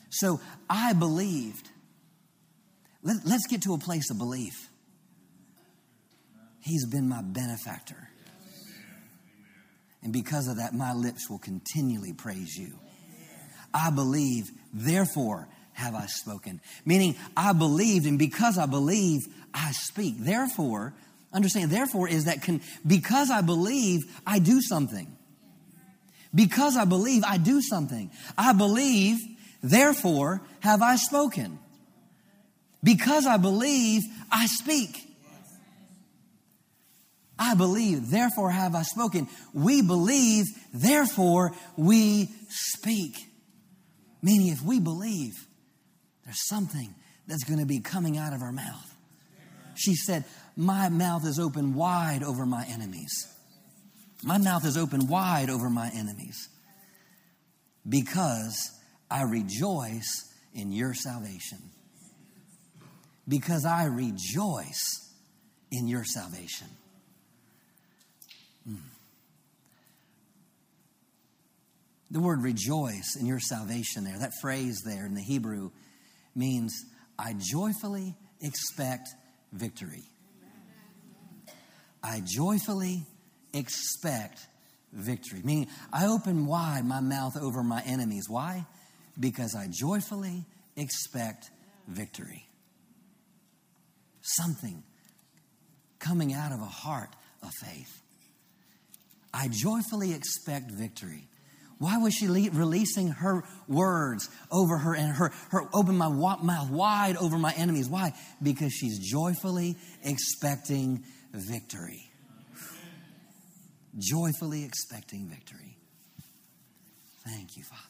So, 0.10 0.42
I 0.70 0.92
believed 0.92 1.70
let, 3.02 3.26
us 3.26 3.48
get 3.50 3.62
to 3.64 3.74
a 3.74 3.78
place 3.78 4.10
of 4.10 4.18
belief. 4.18 4.70
He's 6.64 6.86
been 6.86 7.10
my 7.10 7.22
benefactor. 7.22 8.08
And 10.02 10.14
because 10.14 10.48
of 10.48 10.58
that, 10.58 10.74
my 10.74 10.94
lips 10.94 11.30
will 11.30 11.40
continually 11.40 12.14
praise 12.14 12.56
you. 12.58 12.74
I 13.74 13.90
believe, 13.90 14.50
therefore 14.74 15.48
have 15.74 15.94
I 15.94 16.06
spoken. 16.06 16.62
Meaning, 16.86 17.16
I 17.36 17.52
believed, 17.52 18.06
and 18.06 18.18
because 18.18 18.58
I 18.58 18.66
believe, 18.66 19.22
I 19.54 19.72
speak. 19.72 20.16
Therefore, 20.20 20.94
understand, 21.34 21.70
therefore 21.70 22.08
is 22.08 22.26
that 22.26 22.44
can, 22.44 22.62
because 22.88 23.30
I 23.30 23.42
believe, 23.42 24.04
I 24.26 24.40
do 24.40 24.62
something. 24.62 25.18
Because 26.34 26.78
I 26.78 26.86
believe, 26.86 27.24
I 27.26 27.38
do 27.38 27.62
something. 27.62 28.10
I 28.38 28.54
believe, 28.54 29.18
therefore 29.62 30.42
have 30.62 30.82
I 30.82 30.96
spoken. 30.96 31.60
Because 32.82 33.26
I 33.26 33.36
believe, 33.36 34.04
I 34.32 34.46
speak. 34.46 35.03
I 37.44 37.56
believe, 37.56 38.10
therefore 38.10 38.52
have 38.52 38.74
I 38.74 38.84
spoken. 38.84 39.28
We 39.54 39.82
believe, 39.82 40.46
therefore 40.74 41.52
we 41.76 42.30
speak. 42.50 43.18
Meaning, 44.22 44.48
if 44.48 44.62
we 44.62 44.80
believe, 44.80 45.34
there's 46.24 46.48
something 46.48 46.96
that's 47.28 47.44
going 47.44 47.60
to 47.60 47.66
be 47.66 47.80
coming 47.80 48.18
out 48.18 48.34
of 48.34 48.42
our 48.42 48.54
mouth. 48.54 48.96
She 49.76 49.96
said, 49.96 50.24
My 50.56 50.88
mouth 50.88 51.26
is 51.26 51.38
open 51.38 51.74
wide 51.74 52.24
over 52.24 52.46
my 52.46 52.66
enemies. 52.66 53.28
My 54.24 54.38
mouth 54.38 54.66
is 54.66 54.78
open 54.78 55.08
wide 55.08 55.50
over 55.50 55.70
my 55.70 55.92
enemies 55.94 56.48
because 57.88 58.72
I 59.12 59.24
rejoice 59.24 60.32
in 60.54 60.72
your 60.72 60.94
salvation 60.94 61.60
because 63.28 63.66
I 63.66 63.86
rejoice 63.86 65.12
in 65.72 65.88
your 65.88 66.06
salvation. 66.06 66.68
The 72.14 72.22
word 72.22 72.42
rejoice 72.42 73.18
in 73.20 73.26
your 73.26 73.40
salvation 73.40 74.06
there, 74.06 74.18
that 74.20 74.32
phrase 74.40 74.82
there 74.86 75.06
in 75.06 75.16
the 75.16 75.22
Hebrew 75.22 75.72
means 76.36 76.74
I 77.20 77.36
joyfully 77.38 78.16
expect 78.40 79.10
victory. 79.52 80.04
I 82.02 82.22
joyfully 82.26 83.04
expect 83.54 84.40
victory. 84.94 85.42
Meaning, 85.44 85.68
I 85.92 86.06
open 86.06 86.46
wide 86.46 86.86
my 86.86 87.02
mouth 87.02 87.36
over 87.36 87.64
my 87.64 87.82
enemies. 87.86 88.26
Why? 88.30 88.66
Because 89.20 89.56
I 89.56 89.68
joyfully 89.70 90.46
expect 90.78 91.50
victory 91.88 92.48
something 94.24 94.84
coming 96.00 96.34
out 96.34 96.52
of 96.52 96.62
a 96.62 96.66
heart 96.66 97.10
of 97.42 97.50
faith. 97.62 98.02
I 99.34 99.50
joyfully 99.50 100.14
expect 100.14 100.72
victory. 100.72 101.28
Why 101.80 101.98
was 101.98 102.14
she 102.14 102.28
releasing 102.28 103.10
her 103.10 103.44
words 103.68 104.30
over 104.52 104.78
her 104.78 104.96
and 104.96 105.14
her, 105.16 105.32
her 105.50 105.64
open 105.74 105.98
my 105.98 106.08
mouth 106.08 106.70
wide 106.70 107.18
over 107.18 107.38
my 107.38 107.54
enemies? 107.54 107.90
Why? 107.90 108.14
Because 108.42 108.72
she's 108.74 109.00
joyfully 109.00 109.76
expecting 110.04 111.04
victory. 111.34 112.10
Joyfully 113.98 114.64
expecting 114.64 115.28
victory. 115.28 115.78
Thank 117.26 117.58
you, 117.58 117.64
Father. 117.64 117.82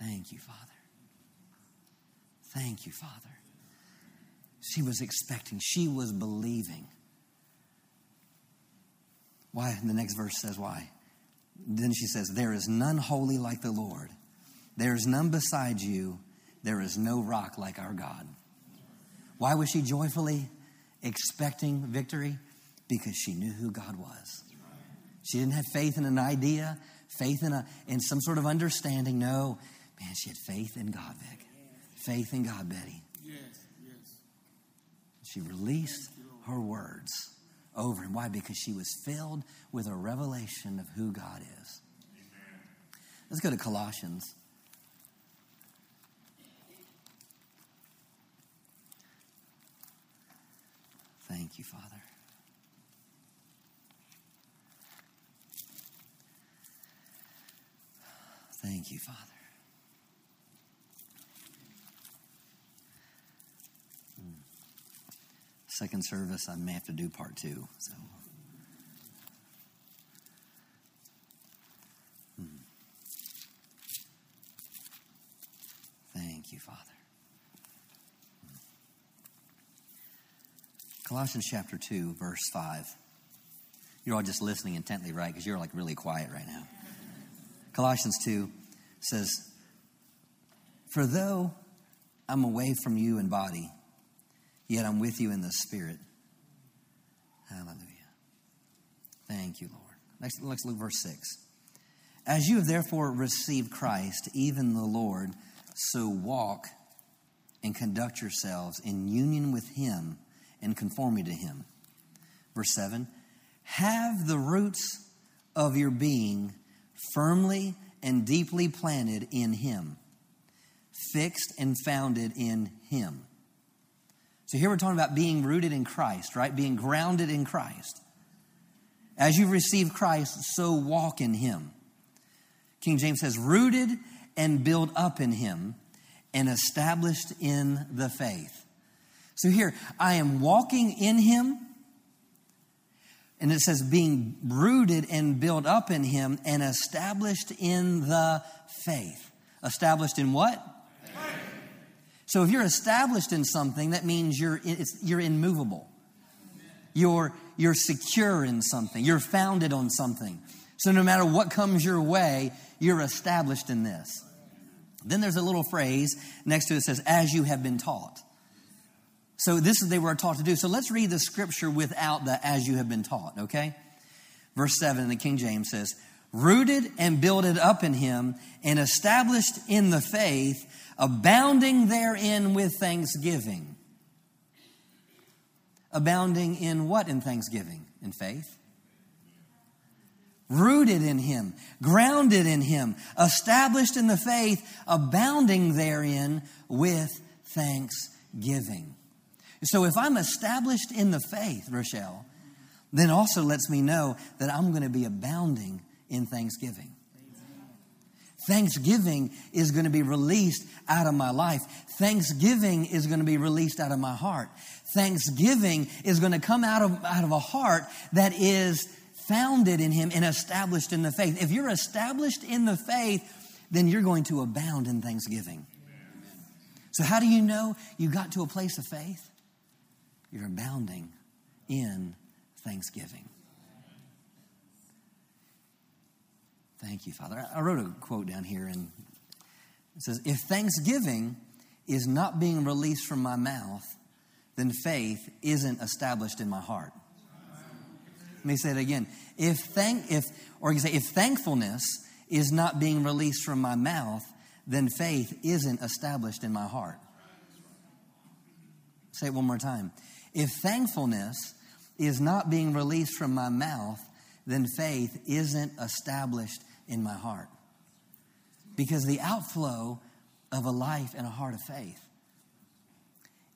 Thank 0.00 0.32
you, 0.32 0.38
Father. 0.38 0.58
Thank 2.54 2.86
you, 2.86 2.92
Father. 2.92 3.12
She 4.60 4.82
was 4.82 5.00
expecting, 5.00 5.58
she 5.60 5.88
was 5.88 6.12
believing. 6.12 6.86
Why? 9.52 9.76
The 9.84 9.92
next 9.92 10.14
verse 10.14 10.40
says 10.40 10.58
why. 10.58 10.88
Then 11.66 11.92
she 11.92 12.06
says, 12.06 12.30
There 12.34 12.52
is 12.52 12.68
none 12.68 12.98
holy 12.98 13.38
like 13.38 13.60
the 13.60 13.72
Lord. 13.72 14.10
There 14.76 14.94
is 14.94 15.06
none 15.06 15.30
beside 15.30 15.80
you. 15.80 16.18
There 16.62 16.80
is 16.80 16.96
no 16.96 17.22
rock 17.22 17.58
like 17.58 17.78
our 17.78 17.92
God. 17.92 18.28
Why 19.38 19.54
was 19.54 19.70
she 19.70 19.82
joyfully 19.82 20.48
expecting 21.02 21.86
victory? 21.86 22.38
Because 22.88 23.16
she 23.16 23.34
knew 23.34 23.52
who 23.52 23.70
God 23.70 23.96
was. 23.96 24.44
She 25.24 25.38
didn't 25.38 25.54
have 25.54 25.64
faith 25.72 25.98
in 25.98 26.04
an 26.04 26.18
idea, 26.18 26.78
faith 27.18 27.42
in, 27.42 27.52
a, 27.52 27.64
in 27.86 28.00
some 28.00 28.20
sort 28.20 28.38
of 28.38 28.46
understanding. 28.46 29.18
No, 29.18 29.58
man, 30.00 30.14
she 30.16 30.30
had 30.30 30.36
faith 30.46 30.76
in 30.76 30.90
God, 30.90 31.14
Vic. 31.18 31.46
Faith 31.96 32.32
in 32.32 32.42
God, 32.42 32.68
Betty. 32.68 33.02
Yes, 33.24 33.38
yes. 33.84 34.16
She 35.22 35.40
released 35.40 36.10
her 36.46 36.60
words 36.60 37.12
over 37.76 38.02
him. 38.02 38.12
Why? 38.12 38.28
Because 38.28 38.56
she 38.56 38.72
was 38.72 38.94
filled 39.04 39.44
with 39.72 39.86
a 39.86 39.94
revelation 39.94 40.78
of 40.78 40.88
who 40.96 41.12
God 41.12 41.42
is. 41.62 41.80
Amen. 42.16 42.60
Let's 43.30 43.40
go 43.40 43.50
to 43.50 43.56
Colossians. 43.56 44.34
Thank 51.28 51.58
you, 51.58 51.64
Father. 51.64 52.02
Thank 58.62 58.92
you, 58.92 58.98
Father. 58.98 59.18
Hmm. 64.20 64.34
Second 65.78 66.04
service, 66.04 66.50
I 66.50 66.56
may 66.56 66.72
have 66.72 66.84
to 66.84 66.92
do 66.92 67.08
part 67.08 67.34
two. 67.34 67.66
So. 67.78 67.92
Hmm. 72.38 72.46
Thank 76.14 76.52
you, 76.52 76.58
Father. 76.58 76.78
Hmm. 78.44 78.56
Colossians 81.08 81.46
chapter 81.50 81.78
2, 81.78 82.16
verse 82.18 82.50
5. 82.52 82.84
You're 84.04 84.16
all 84.16 84.22
just 84.22 84.42
listening 84.42 84.74
intently, 84.74 85.12
right? 85.12 85.28
Because 85.28 85.46
you're 85.46 85.58
like 85.58 85.70
really 85.72 85.94
quiet 85.94 86.28
right 86.30 86.46
now. 86.46 86.66
Colossians 87.72 88.18
2 88.26 88.50
says, 89.00 89.30
For 90.92 91.06
though 91.06 91.54
I'm 92.28 92.44
away 92.44 92.74
from 92.84 92.98
you 92.98 93.18
in 93.18 93.28
body, 93.28 93.70
yet 94.72 94.86
I'm 94.86 94.98
with 94.98 95.20
you 95.20 95.30
in 95.30 95.40
the 95.40 95.52
spirit. 95.52 95.98
Hallelujah. 97.48 97.76
Thank 99.28 99.60
you, 99.60 99.68
Lord. 99.70 99.96
Next, 100.20 100.42
let's 100.42 100.64
look 100.64 100.76
verse 100.76 101.02
6. 101.02 101.18
As 102.26 102.46
you 102.46 102.56
have 102.56 102.66
therefore 102.66 103.12
received 103.12 103.70
Christ, 103.70 104.30
even 104.34 104.74
the 104.74 104.84
Lord, 104.84 105.30
so 105.74 106.08
walk 106.08 106.66
and 107.62 107.74
conduct 107.74 108.20
yourselves 108.20 108.80
in 108.84 109.08
union 109.08 109.52
with 109.52 109.68
him 109.74 110.18
and 110.60 110.76
conformity 110.76 111.30
to 111.30 111.36
him. 111.36 111.64
Verse 112.54 112.74
7 112.74 113.08
Have 113.64 114.26
the 114.26 114.38
roots 114.38 115.08
of 115.54 115.76
your 115.76 115.90
being 115.90 116.54
firmly 117.14 117.74
and 118.02 118.26
deeply 118.26 118.68
planted 118.68 119.28
in 119.30 119.52
Him, 119.52 119.96
fixed 121.12 121.52
and 121.58 121.76
founded 121.84 122.32
in 122.36 122.70
Him. 122.90 123.26
So 124.52 124.58
here 124.58 124.68
we're 124.68 124.76
talking 124.76 124.98
about 124.98 125.14
being 125.14 125.44
rooted 125.44 125.72
in 125.72 125.86
Christ, 125.86 126.36
right? 126.36 126.54
Being 126.54 126.76
grounded 126.76 127.30
in 127.30 127.46
Christ. 127.46 128.02
As 129.16 129.38
you 129.38 129.46
receive 129.46 129.94
Christ, 129.94 130.44
so 130.54 130.72
walk 130.72 131.22
in 131.22 131.32
Him. 131.32 131.70
King 132.82 132.98
James 132.98 133.20
says, 133.20 133.38
rooted 133.38 133.88
and 134.36 134.62
built 134.62 134.90
up 134.94 135.22
in 135.22 135.32
Him 135.32 135.74
and 136.34 136.50
established 136.50 137.32
in 137.40 137.86
the 137.90 138.10
faith. 138.10 138.66
So 139.36 139.48
here, 139.48 139.72
I 139.98 140.16
am 140.16 140.42
walking 140.42 140.98
in 141.00 141.16
Him 141.16 141.58
and 143.40 143.50
it 143.50 143.60
says, 143.60 143.82
being 143.82 144.36
rooted 144.46 145.06
and 145.10 145.40
built 145.40 145.64
up 145.64 145.90
in 145.90 146.04
him 146.04 146.38
and 146.44 146.62
established 146.62 147.52
in 147.58 148.02
the 148.02 148.40
faith. 148.84 149.32
Established 149.64 150.18
in 150.18 150.32
what? 150.32 150.62
Faith. 151.06 151.51
So 152.32 152.42
if 152.42 152.50
you're 152.50 152.62
established 152.62 153.30
in 153.34 153.44
something, 153.44 153.90
that 153.90 154.06
means 154.06 154.40
you're, 154.40 154.58
you're 155.02 155.20
immovable. 155.20 155.86
You're, 156.94 157.34
you're 157.58 157.74
secure 157.74 158.42
in 158.42 158.62
something. 158.62 159.04
You're 159.04 159.20
founded 159.20 159.74
on 159.74 159.90
something. 159.90 160.40
So 160.78 160.92
no 160.92 161.02
matter 161.02 161.26
what 161.26 161.50
comes 161.50 161.84
your 161.84 162.00
way, 162.00 162.52
you're 162.78 163.02
established 163.02 163.68
in 163.68 163.82
this. 163.82 164.24
Then 165.04 165.20
there's 165.20 165.36
a 165.36 165.42
little 165.42 165.62
phrase 165.62 166.16
next 166.46 166.68
to 166.68 166.74
it 166.76 166.80
says, 166.80 167.02
as 167.04 167.34
you 167.34 167.42
have 167.42 167.62
been 167.62 167.76
taught. 167.76 168.22
So 169.36 169.60
this 169.60 169.82
is 169.82 169.90
they 169.90 169.98
were 169.98 170.14
taught 170.14 170.38
to 170.38 170.42
do. 170.42 170.56
So 170.56 170.68
let's 170.68 170.90
read 170.90 171.10
the 171.10 171.18
scripture 171.18 171.68
without 171.68 172.24
the 172.24 172.40
as 172.42 172.66
you 172.66 172.76
have 172.76 172.88
been 172.88 173.02
taught, 173.02 173.34
okay? 173.40 173.74
Verse 174.56 174.78
7 174.78 175.02
in 175.02 175.10
the 175.10 175.16
King 175.16 175.36
James 175.36 175.68
says, 175.68 175.94
rooted 176.32 176.84
and 176.98 177.20
builded 177.20 177.58
up 177.58 177.84
in 177.84 177.92
him 177.92 178.36
and 178.64 178.78
established 178.78 179.58
in 179.68 179.90
the 179.90 180.00
faith, 180.00 180.66
abounding 180.98 181.88
therein 181.88 182.54
with 182.54 182.72
thanksgiving. 182.78 183.76
Abounding 185.92 186.56
in 186.56 186.88
what 186.88 187.08
in 187.08 187.20
thanksgiving? 187.20 187.86
In 188.02 188.12
faith? 188.12 188.56
Rooted 190.48 191.02
in 191.02 191.18
him, 191.18 191.54
grounded 191.80 192.46
in 192.46 192.60
him, 192.60 192.96
established 193.18 193.96
in 193.96 194.06
the 194.06 194.16
faith, 194.16 194.62
abounding 194.86 195.74
therein 195.76 196.42
with 196.68 197.10
thanksgiving. 197.46 198.94
So 199.64 199.84
if 199.84 199.96
I'm 199.96 200.16
established 200.16 200.92
in 200.92 201.10
the 201.10 201.20
faith, 201.20 201.68
Rochelle, 201.70 202.26
then 202.92 203.10
also 203.10 203.42
lets 203.42 203.70
me 203.70 203.80
know 203.80 204.16
that 204.38 204.52
I'm 204.52 204.70
going 204.70 204.82
to 204.82 204.90
be 204.90 205.04
abounding 205.04 205.80
in 206.08 206.26
thanksgiving. 206.26 206.94
Thanksgiving 208.46 209.32
is 209.52 209.70
going 209.70 209.84
to 209.84 209.90
be 209.90 210.02
released 210.02 210.66
out 210.88 211.06
of 211.06 211.14
my 211.14 211.30
life. 211.30 211.62
Thanksgiving 211.98 212.86
is 212.86 213.06
going 213.06 213.20
to 213.20 213.24
be 213.24 213.36
released 213.36 213.80
out 213.80 213.92
of 213.92 213.98
my 213.98 214.14
heart. 214.14 214.48
Thanksgiving 214.94 215.88
is 216.04 216.20
going 216.20 216.32
to 216.32 216.40
come 216.40 216.64
out 216.64 216.82
of, 216.82 217.04
out 217.04 217.24
of 217.24 217.32
a 217.32 217.38
heart 217.38 217.82
that 218.12 218.32
is 218.34 218.86
founded 219.28 219.80
in 219.80 219.92
Him 219.92 220.10
and 220.14 220.24
established 220.24 220.92
in 220.92 221.02
the 221.02 221.12
faith. 221.12 221.42
If 221.42 221.50
you're 221.50 221.70
established 221.70 222.44
in 222.44 222.64
the 222.64 222.76
faith, 222.76 223.22
then 223.70 223.88
you're 223.88 224.02
going 224.02 224.24
to 224.24 224.42
abound 224.42 224.86
in 224.86 225.00
thanksgiving. 225.00 225.66
So, 226.90 227.04
how 227.04 227.20
do 227.20 227.26
you 227.26 227.40
know 227.40 227.74
you 227.96 228.10
got 228.10 228.32
to 228.32 228.42
a 228.42 228.46
place 228.46 228.76
of 228.76 228.84
faith? 228.84 229.30
you're 230.32 230.46
abounding 230.46 231.12
in 231.68 232.16
thanksgiving. 232.64 233.28
Thank 236.82 237.06
you, 237.06 237.12
Father. 237.12 237.46
I 237.54 237.60
wrote 237.60 237.78
a 237.78 237.88
quote 238.00 238.26
down 238.26 238.42
here, 238.42 238.66
and 238.66 238.90
it 239.96 240.02
says, 240.02 240.20
If 240.24 240.36
thanksgiving 240.48 241.36
is 241.86 242.06
not 242.06 242.40
being 242.40 242.64
released 242.64 243.06
from 243.06 243.22
my 243.22 243.36
mouth, 243.36 243.84
then 244.56 244.72
faith 244.84 245.20
isn't 245.42 245.80
established 245.80 246.40
in 246.40 246.48
my 246.48 246.60
heart. 246.60 246.92
Let 248.38 248.44
me 248.44 248.56
say 248.56 248.70
it 248.70 248.76
again. 248.76 249.06
If 249.38 249.58
thank 249.58 250.10
if 250.10 250.24
or 250.60 250.72
you 250.72 250.80
say 250.80 250.92
if 250.92 251.04
thankfulness 251.14 251.82
is 252.28 252.50
not 252.50 252.80
being 252.80 253.04
released 253.04 253.44
from 253.44 253.60
my 253.60 253.76
mouth, 253.76 254.24
then 254.66 254.88
faith 254.88 255.32
isn't 255.44 255.80
established 255.80 256.42
in 256.42 256.52
my 256.52 256.66
heart. 256.66 256.98
Say 259.12 259.28
it 259.28 259.34
one 259.34 259.44
more 259.44 259.58
time. 259.58 259.92
If 260.34 260.50
thankfulness 260.62 261.54
is 261.98 262.20
not 262.20 262.50
being 262.50 262.72
released 262.72 263.16
from 263.16 263.32
my 263.32 263.48
mouth, 263.48 264.00
then 264.46 264.66
faith 264.76 265.16
isn't 265.28 265.72
established 265.78 266.60
in 266.92 267.02
my 267.02 267.14
heart. 267.14 267.48
Because 268.76 269.04
the 269.04 269.20
outflow 269.20 270.00
of 270.52 270.66
a 270.66 270.70
life 270.70 271.14
and 271.16 271.26
a 271.26 271.30
heart 271.30 271.54
of 271.54 271.60
faith 271.62 272.00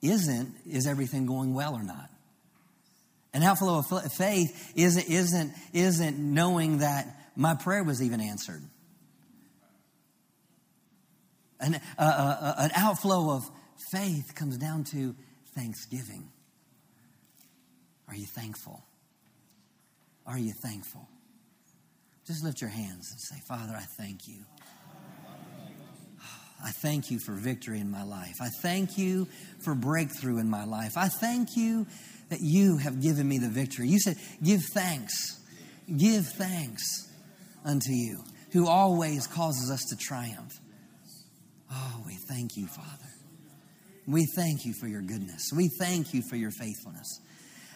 isn't 0.02 0.54
is 0.66 0.86
everything 0.86 1.26
going 1.26 1.54
well 1.54 1.74
or 1.74 1.82
not. 1.82 2.10
An 3.34 3.42
outflow 3.42 3.78
of 3.78 4.12
faith 4.12 4.72
isn't, 4.74 5.08
isn't, 5.10 5.52
isn't 5.74 6.18
knowing 6.18 6.78
that 6.78 7.06
my 7.36 7.54
prayer 7.54 7.84
was 7.84 8.02
even 8.02 8.20
answered. 8.20 8.62
An, 11.60 11.74
uh, 11.74 11.78
uh, 11.98 12.54
an 12.58 12.70
outflow 12.74 13.30
of 13.32 13.50
faith 13.90 14.34
comes 14.34 14.56
down 14.56 14.84
to 14.84 15.14
thanksgiving. 15.54 16.30
Are 18.08 18.14
you 18.14 18.26
thankful? 18.26 18.82
Are 20.26 20.38
you 20.38 20.52
thankful? 20.52 21.08
Just 22.26 22.44
lift 22.44 22.60
your 22.60 22.70
hands 22.70 23.10
and 23.10 23.20
say, 23.20 23.36
Father, 23.46 23.74
I 23.74 23.84
thank 23.96 24.26
you. 24.26 24.44
I 26.64 26.70
thank 26.70 27.10
you 27.10 27.18
for 27.18 27.32
victory 27.32 27.80
in 27.80 27.90
my 27.90 28.02
life. 28.02 28.34
I 28.40 28.48
thank 28.62 28.98
you 28.98 29.28
for 29.62 29.74
breakthrough 29.74 30.38
in 30.38 30.48
my 30.48 30.64
life. 30.64 30.96
I 30.96 31.08
thank 31.08 31.56
you 31.56 31.86
that 32.30 32.40
you 32.40 32.78
have 32.78 33.00
given 33.00 33.28
me 33.28 33.38
the 33.38 33.48
victory. 33.48 33.88
You 33.88 34.00
said, 34.00 34.16
Give 34.42 34.60
thanks. 34.74 35.40
Give 35.96 36.26
thanks 36.26 36.82
unto 37.64 37.92
you, 37.92 38.24
who 38.52 38.66
always 38.66 39.26
causes 39.26 39.70
us 39.70 39.82
to 39.90 39.96
triumph. 39.96 40.52
Oh, 41.70 42.02
we 42.06 42.16
thank 42.28 42.56
you, 42.56 42.66
Father. 42.66 43.12
We 44.06 44.26
thank 44.36 44.64
you 44.64 44.72
for 44.72 44.86
your 44.86 45.02
goodness. 45.02 45.50
We 45.54 45.68
thank 45.78 46.14
you 46.14 46.22
for 46.28 46.36
your 46.36 46.52
faithfulness. 46.52 47.20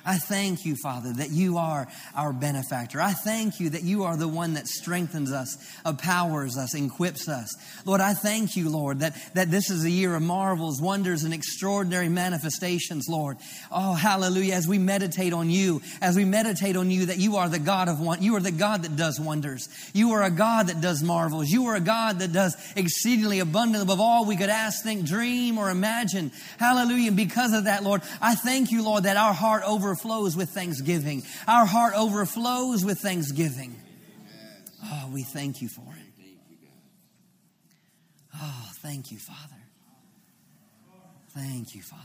I 0.04 0.18
thank 0.18 0.64
you, 0.64 0.76
Father, 0.82 1.12
that 1.14 1.30
you 1.30 1.58
are 1.58 1.88
our 2.14 2.32
benefactor. 2.32 3.00
I 3.00 3.12
thank 3.12 3.60
you 3.60 3.70
that 3.70 3.82
you 3.82 4.04
are 4.04 4.16
the 4.16 4.28
one 4.28 4.54
that 4.54 4.66
strengthens 4.66 5.32
us, 5.32 5.56
empowers 5.84 6.56
us, 6.56 6.74
equips 6.74 7.28
us. 7.28 7.54
Lord, 7.84 8.00
I 8.00 8.14
thank 8.14 8.56
you, 8.56 8.70
Lord, 8.70 9.00
that, 9.00 9.14
that 9.34 9.50
this 9.50 9.70
is 9.70 9.84
a 9.84 9.90
year 9.90 10.14
of 10.14 10.22
marvels, 10.22 10.80
wonders, 10.80 11.24
and 11.24 11.34
extraordinary 11.34 12.08
manifestations, 12.08 13.06
Lord. 13.08 13.36
Oh, 13.70 13.94
hallelujah. 13.94 14.54
As 14.54 14.66
we 14.66 14.78
meditate 14.78 15.32
on 15.32 15.50
you, 15.50 15.82
as 16.00 16.16
we 16.16 16.24
meditate 16.24 16.76
on 16.76 16.90
you, 16.90 17.06
that 17.06 17.18
you 17.18 17.36
are 17.36 17.48
the 17.48 17.58
God 17.58 17.88
of 17.88 18.00
one, 18.00 18.22
you 18.22 18.36
are 18.36 18.40
the 18.40 18.50
God 18.50 18.82
that 18.82 18.96
does 18.96 19.20
wonders. 19.20 19.68
You 19.92 20.12
are 20.12 20.22
a 20.22 20.30
God 20.30 20.68
that 20.68 20.80
does 20.80 21.02
marvels. 21.02 21.48
You 21.50 21.66
are 21.66 21.76
a 21.76 21.80
God 21.80 22.20
that 22.20 22.32
does 22.32 22.56
exceedingly 22.76 23.40
abundant 23.40 23.82
above 23.82 24.00
all 24.00 24.24
we 24.24 24.36
could 24.36 24.50
ask, 24.50 24.82
think, 24.82 25.04
dream, 25.04 25.58
or 25.58 25.70
imagine. 25.70 26.32
Hallelujah. 26.58 27.08
And 27.08 27.16
because 27.16 27.52
of 27.52 27.64
that, 27.64 27.82
Lord, 27.82 28.02
I 28.20 28.34
thank 28.34 28.70
you, 28.70 28.82
Lord, 28.82 29.04
that 29.04 29.16
our 29.16 29.34
heart 29.34 29.62
over 29.66 29.89
overflows 29.90 30.36
with 30.36 30.50
thanksgiving. 30.50 31.24
Our 31.48 31.66
heart 31.66 31.94
overflows 31.96 32.84
with 32.84 32.98
thanksgiving. 33.00 33.74
Oh, 34.84 35.10
we 35.12 35.24
thank 35.24 35.60
you 35.60 35.68
for 35.68 35.80
it. 35.80 36.36
Oh, 38.42 38.68
thank 38.76 39.10
you, 39.10 39.18
Father. 39.18 39.38
Thank 41.30 41.74
you, 41.74 41.82
Father. 41.82 42.02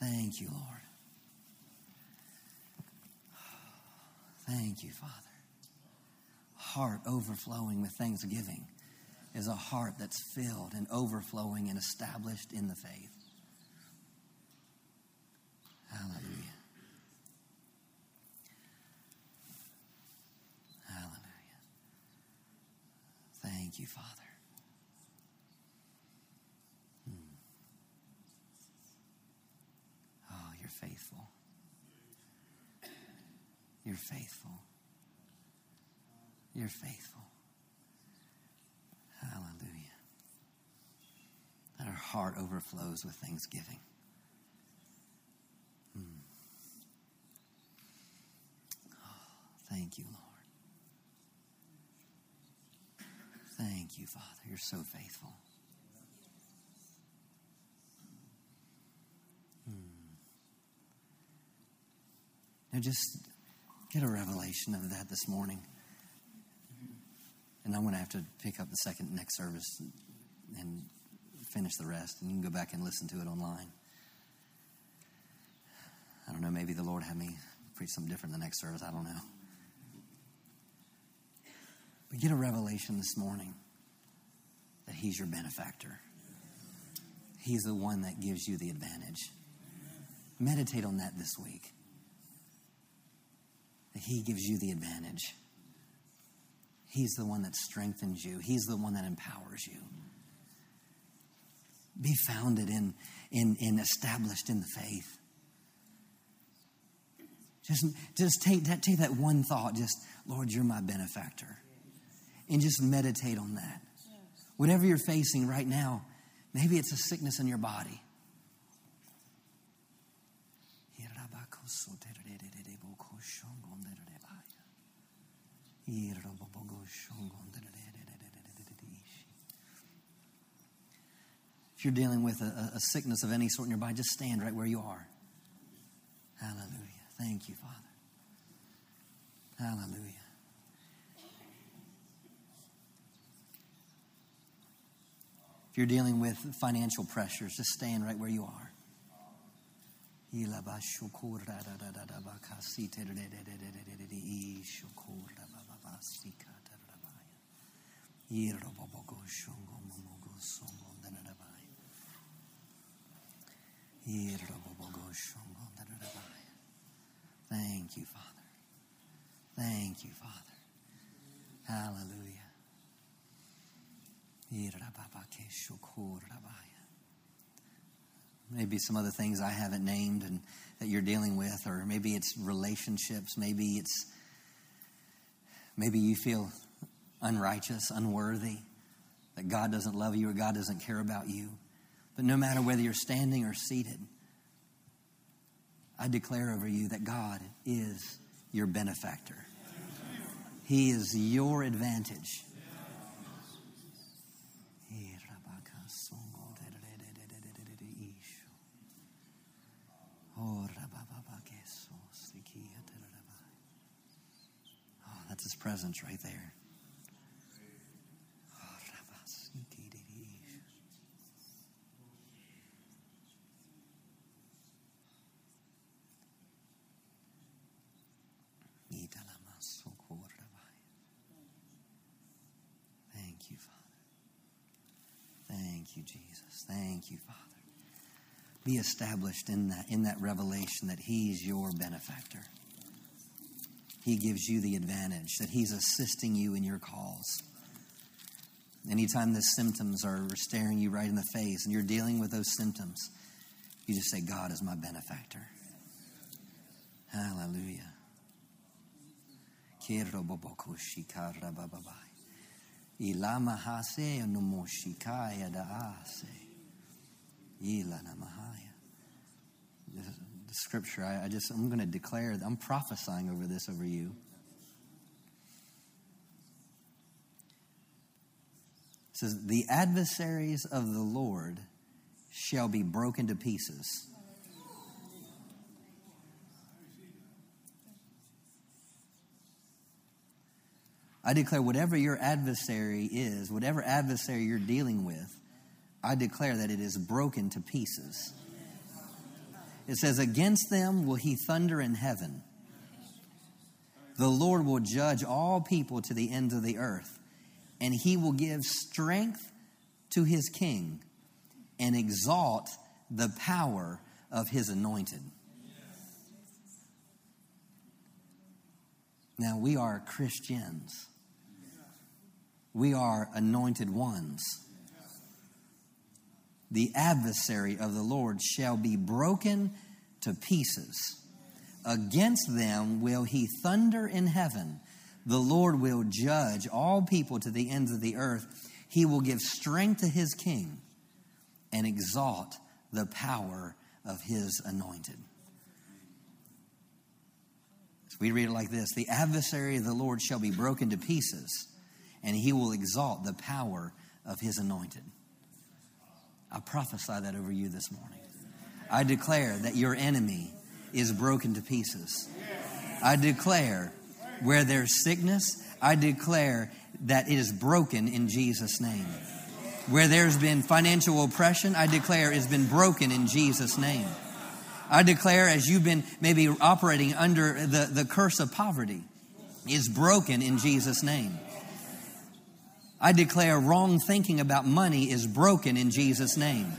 Thank 0.00 0.40
you, 0.40 0.48
Lord. 0.52 0.64
Thank 4.48 4.82
you, 4.82 4.90
Father. 4.90 5.12
Heart 6.56 7.00
overflowing 7.06 7.80
with 7.80 7.92
thanksgiving 7.92 8.66
is 9.34 9.46
a 9.46 9.54
heart 9.54 9.94
that's 9.98 10.20
filled 10.20 10.72
and 10.74 10.86
overflowing 10.92 11.68
and 11.68 11.78
established 11.78 12.52
in 12.52 12.68
the 12.68 12.74
faith. 12.74 13.11
Hallelujah. 15.92 16.56
Hallelujah. 20.88 21.60
Thank 23.42 23.78
you, 23.78 23.86
Father. 23.86 24.06
Hmm. 27.04 27.34
Oh, 30.32 30.52
you're 30.60 30.70
faithful. 30.70 31.28
You're 33.84 33.96
faithful. 33.96 34.62
You're 36.54 36.68
faithful. 36.68 37.22
Hallelujah. 39.20 39.96
That 41.78 41.86
our 41.88 41.92
heart 41.92 42.34
overflows 42.38 43.04
with 43.04 43.14
thanksgiving. 43.14 43.78
Thank 49.72 49.96
you, 49.96 50.04
Lord. 50.04 50.18
Thank 53.58 53.98
you, 53.98 54.06
Father. 54.12 54.42
You're 54.46 54.58
so 54.58 54.82
faithful. 54.92 55.32
Hmm. 59.66 60.16
Now, 62.72 62.80
just 62.80 63.18
get 63.90 64.02
a 64.02 64.08
revelation 64.08 64.74
of 64.74 64.90
that 64.90 65.08
this 65.08 65.26
morning. 65.26 65.62
And 67.64 67.74
I'm 67.74 67.82
going 67.82 67.94
to 67.94 67.98
have 67.98 68.10
to 68.10 68.24
pick 68.42 68.60
up 68.60 68.68
the 68.68 68.76
second 68.76 69.14
next 69.14 69.38
service 69.38 69.80
and 70.58 70.84
finish 71.54 71.72
the 71.78 71.86
rest. 71.86 72.20
And 72.20 72.30
you 72.30 72.36
can 72.36 72.42
go 72.42 72.50
back 72.50 72.74
and 72.74 72.82
listen 72.82 73.08
to 73.08 73.20
it 73.20 73.26
online. 73.26 73.72
I 76.28 76.32
don't 76.32 76.40
know, 76.40 76.50
maybe 76.50 76.72
the 76.72 76.82
Lord 76.82 77.02
had 77.02 77.16
me 77.16 77.36
preach 77.74 77.90
something 77.90 78.10
different 78.10 78.32
the 78.32 78.38
next 78.38 78.60
service. 78.60 78.82
I 78.82 78.90
don't 78.90 79.04
know. 79.04 79.20
But 82.10 82.20
get 82.20 82.30
a 82.30 82.36
revelation 82.36 82.96
this 82.96 83.16
morning 83.16 83.54
that 84.86 84.94
He's 84.94 85.18
your 85.18 85.28
benefactor. 85.28 85.98
He's 87.40 87.62
the 87.62 87.74
one 87.74 88.02
that 88.02 88.20
gives 88.20 88.46
you 88.46 88.56
the 88.58 88.70
advantage. 88.70 89.30
Meditate 90.38 90.84
on 90.84 90.98
that 90.98 91.16
this 91.18 91.32
week. 91.42 91.62
That 93.94 94.02
He 94.02 94.22
gives 94.22 94.42
you 94.42 94.58
the 94.58 94.70
advantage. 94.70 95.34
He's 96.90 97.14
the 97.14 97.24
one 97.24 97.42
that 97.42 97.56
strengthens 97.56 98.22
you, 98.24 98.38
He's 98.38 98.64
the 98.66 98.76
one 98.76 98.94
that 98.94 99.04
empowers 99.04 99.66
you. 99.66 99.80
Be 102.00 102.14
founded 102.26 102.68
in, 102.68 102.94
in, 103.30 103.56
in 103.60 103.78
established 103.78 104.50
in 104.50 104.60
the 104.60 104.66
faith. 104.80 105.21
Just, 107.64 107.86
just 108.16 108.42
take, 108.42 108.64
that, 108.64 108.82
take 108.82 108.98
that 108.98 109.12
one 109.12 109.44
thought, 109.44 109.74
just, 109.74 109.96
Lord, 110.26 110.50
you're 110.50 110.64
my 110.64 110.80
benefactor 110.80 111.58
and 112.48 112.60
just 112.60 112.82
meditate 112.82 113.38
on 113.38 113.54
that. 113.54 113.80
Whatever 114.56 114.84
you're 114.84 114.98
facing 114.98 115.46
right 115.46 115.66
now, 115.66 116.04
maybe 116.52 116.76
it's 116.76 116.92
a 116.92 116.96
sickness 116.96 117.38
in 117.40 117.46
your 117.46 117.58
body. 117.58 118.00
If 131.82 131.86
you're 131.86 131.94
dealing 131.94 132.22
with 132.22 132.40
a, 132.40 132.70
a, 132.76 132.78
sickness 132.78 133.24
of 133.24 133.32
any 133.32 133.48
sort 133.48 133.66
in 133.66 133.70
your 133.70 133.78
body, 133.78 133.94
just 133.94 134.10
stand 134.10 134.40
right 134.40 134.54
where 134.54 134.66
you 134.66 134.78
are. 134.78 135.04
Hallelujah. 136.40 136.91
Thank 137.18 137.48
you, 137.48 137.54
Father. 137.54 137.74
Hallelujah. 139.58 140.12
If 145.70 145.78
you're 145.78 145.86
dealing 145.86 146.20
with 146.20 146.36
financial 146.60 147.04
pressures, 147.04 147.54
just 147.56 147.70
stand 147.70 148.04
right 148.04 148.18
where 148.18 148.28
you 148.28 148.42
are. 148.42 148.72
Thank 167.52 167.98
you, 167.98 168.06
Father. 168.06 168.26
Thank 169.58 170.04
you, 170.04 170.10
Father. 170.18 170.32
Hallelujah. 171.68 172.32
Maybe 178.50 178.78
some 178.78 178.96
other 178.96 179.10
things 179.10 179.42
I 179.42 179.50
haven't 179.50 179.84
named 179.84 180.22
and 180.22 180.40
that 180.78 180.88
you're 180.88 181.02
dealing 181.02 181.36
with, 181.36 181.66
or 181.66 181.84
maybe 181.86 182.14
it's 182.14 182.34
relationships, 182.38 183.36
maybe 183.36 183.76
it's 183.76 184.06
maybe 185.76 185.98
you 185.98 186.16
feel 186.16 186.50
unrighteous, 187.20 187.90
unworthy, 187.90 188.58
that 189.36 189.48
God 189.48 189.70
doesn't 189.72 189.94
love 189.94 190.16
you 190.16 190.30
or 190.30 190.32
God 190.32 190.54
doesn't 190.54 190.80
care 190.86 191.00
about 191.00 191.28
you. 191.28 191.50
But 192.16 192.24
no 192.24 192.36
matter 192.38 192.62
whether 192.62 192.80
you're 192.80 192.94
standing 192.94 193.44
or 193.44 193.52
seated, 193.52 193.98
I 196.02 196.08
declare 196.08 196.52
over 196.52 196.66
you 196.66 196.88
that 196.88 197.04
God 197.04 197.40
is 197.64 198.18
your 198.50 198.66
benefactor. 198.66 199.36
He 200.64 200.90
is 200.90 201.14
your 201.16 201.62
advantage. 201.62 202.42
Oh, 215.06 215.20
that's 215.28 215.44
his 215.44 215.54
presence 215.54 216.02
right 216.02 216.18
there. 216.24 216.52
Thank 233.14 233.50
you, 233.50 233.56
Father. 233.56 233.78
Thank 235.48 235.96
you, 235.96 236.02
Jesus. 236.02 236.64
Thank 237.02 237.14
you, 237.14 237.18
Father. 237.26 237.38
Be 238.64 238.74
established 238.74 239.48
in 239.48 239.70
that, 239.70 239.86
in 239.88 240.02
that 240.04 240.20
revelation 240.20 240.86
that 240.86 241.00
He's 241.00 241.44
your 241.44 241.72
benefactor. 241.72 242.38
He 244.04 244.16
gives 244.16 244.48
you 244.48 244.60
the 244.60 244.76
advantage, 244.76 245.34
that 245.40 245.48
He's 245.48 245.72
assisting 245.72 246.36
you 246.36 246.54
in 246.54 246.62
your 246.62 246.78
calls. 246.78 247.42
Anytime 248.88 249.32
the 249.32 249.40
symptoms 249.40 250.04
are 250.04 250.28
staring 250.36 250.78
you 250.78 250.90
right 250.90 251.08
in 251.08 251.16
the 251.16 251.24
face 251.34 251.64
and 251.64 251.72
you're 251.72 251.82
dealing 251.82 252.20
with 252.20 252.30
those 252.30 252.54
symptoms, 252.56 253.10
you 253.86 253.96
just 253.96 254.10
say, 254.10 254.20
God 254.20 254.52
is 254.52 254.62
my 254.62 254.76
benefactor. 254.76 255.48
Hallelujah. 257.12 257.92
Ilama 263.00 263.58
hase 263.58 264.24
no 264.28 264.40
moshikaya 264.40 265.52
da 265.52 265.64
ase. 266.00 266.41
The, 269.94 270.02
the 270.02 270.54
scripture, 270.54 271.04
I, 271.04 271.24
I 271.24 271.28
just, 271.28 271.50
I'm 271.50 271.68
going 271.68 271.80
to 271.80 271.86
declare, 271.86 272.36
I'm 272.44 272.56
prophesying 272.56 273.30
over 273.30 273.46
this 273.46 273.68
over 273.68 273.84
you. 273.84 274.12
It 279.10 279.16
says, 279.16 279.46
The 279.46 279.64
adversaries 279.70 280.64
of 280.64 280.92
the 280.92 281.02
Lord 281.02 281.58
shall 282.32 282.68
be 282.68 282.82
broken 282.82 283.28
to 283.28 283.36
pieces. 283.36 284.08
I 291.24 291.34
declare 291.34 291.62
whatever 291.62 291.96
your 291.96 292.18
adversary 292.20 293.04
is, 293.04 293.50
whatever 293.50 293.80
adversary 293.82 294.42
you're 294.42 294.58
dealing 294.58 295.04
with, 295.04 295.32
I 296.02 296.14
declare 296.14 296.56
that 296.56 296.70
it 296.70 296.80
is 296.80 296.98
broken 296.98 297.50
to 297.50 297.60
pieces. 297.60 298.32
It 299.86 299.96
says, 299.96 300.18
Against 300.18 300.70
them 300.70 301.06
will 301.06 301.16
he 301.16 301.36
thunder 301.46 301.80
in 301.80 301.94
heaven. 301.94 302.42
The 304.18 304.28
Lord 304.28 304.66
will 304.66 304.80
judge 304.80 305.24
all 305.24 305.60
people 305.60 306.02
to 306.02 306.14
the 306.14 306.30
ends 306.30 306.54
of 306.54 306.62
the 306.62 306.78
earth, 306.78 307.18
and 307.80 307.94
he 307.94 308.16
will 308.16 308.32
give 308.32 308.62
strength 308.62 309.52
to 310.10 310.24
his 310.24 310.48
king 310.48 311.00
and 311.78 311.96
exalt 311.96 312.68
the 313.10 313.32
power 313.38 314.00
of 314.30 314.48
his 314.48 314.68
anointed. 314.68 315.20
Now, 319.38 319.58
we 319.58 319.76
are 319.76 320.02
Christians. 320.06 321.08
We 322.74 322.94
are 322.94 323.28
anointed 323.34 323.90
ones. 323.90 324.42
The 326.72 326.90
adversary 326.94 327.76
of 327.78 327.94
the 327.94 328.02
Lord 328.02 328.40
shall 328.40 328.78
be 328.78 328.96
broken 328.96 329.72
to 330.22 330.32
pieces. 330.32 331.20
Against 331.84 332.46
them 332.48 333.02
will 333.02 333.24
he 333.24 333.46
thunder 333.62 334.06
in 334.06 334.26
heaven. 334.26 334.80
The 335.26 335.38
Lord 335.38 335.80
will 335.80 336.02
judge 336.08 336.66
all 336.66 337.02
people 337.02 337.38
to 337.40 337.50
the 337.50 337.70
ends 337.70 337.92
of 337.92 338.00
the 338.00 338.16
earth. 338.16 338.46
He 338.88 339.04
will 339.04 339.20
give 339.20 339.40
strength 339.40 340.00
to 340.00 340.08
his 340.08 340.32
king 340.32 340.78
and 341.72 341.86
exalt 341.86 342.56
the 342.90 343.04
power 343.06 343.76
of 344.06 344.22
his 344.22 344.62
anointed. 344.64 345.18
So 348.08 348.16
we 348.18 348.32
read 348.32 348.48
it 348.48 348.52
like 348.52 348.70
this 348.70 348.94
The 348.94 349.08
adversary 349.08 349.76
of 349.76 349.84
the 349.84 349.92
Lord 349.92 350.22
shall 350.22 350.40
be 350.40 350.50
broken 350.50 350.88
to 350.90 350.96
pieces 350.96 351.68
and 352.22 352.34
he 352.34 352.54
will 352.54 352.72
exalt 352.72 353.24
the 353.24 353.34
power 353.34 353.92
of 354.24 354.40
his 354.40 354.56
anointed. 354.56 355.02
I 356.52 356.60
prophesy 356.60 357.14
that 357.20 357.34
over 357.34 357.50
you 357.50 357.70
this 357.70 357.90
morning. 357.90 358.20
I 358.90 359.04
declare 359.04 359.56
that 359.56 359.74
your 359.74 359.94
enemy 359.94 360.52
is 360.92 361.10
broken 361.10 361.54
to 361.54 361.62
pieces. 361.62 362.28
I 363.02 363.16
declare 363.16 363.92
where 364.42 364.62
there's 364.62 365.02
sickness, 365.02 365.56
I 365.80 365.94
declare 365.94 366.70
that 367.06 367.28
it 367.28 367.34
is 367.34 367.50
broken 367.52 368.06
in 368.06 368.28
Jesus' 368.28 368.80
name. 368.80 369.06
Where 369.88 370.08
there's 370.08 370.36
been 370.36 370.62
financial 370.62 371.24
oppression, 371.24 371.74
I 371.74 371.86
declare 371.86 372.30
it's 372.30 372.46
been 372.46 372.66
broken 372.66 373.10
in 373.10 373.26
Jesus' 373.26 373.78
name. 373.78 374.06
I 374.90 375.02
declare 375.02 375.48
as 375.48 375.68
you've 375.68 375.84
been 375.84 376.04
maybe 376.20 376.48
operating 376.48 377.14
under 377.14 377.66
the, 377.66 377.88
the 377.90 378.04
curse 378.04 378.40
of 378.40 378.52
poverty, 378.52 379.02
is 379.66 379.88
broken 379.88 380.42
in 380.42 380.58
Jesus' 380.58 381.02
name. 381.02 381.38
I 383.04 383.10
declare 383.10 383.58
wrong 383.58 383.98
thinking 383.98 384.38
about 384.38 384.64
money 384.64 385.10
is 385.10 385.26
broken 385.26 385.76
in 385.76 385.90
Jesus' 385.90 386.36
name. 386.36 386.72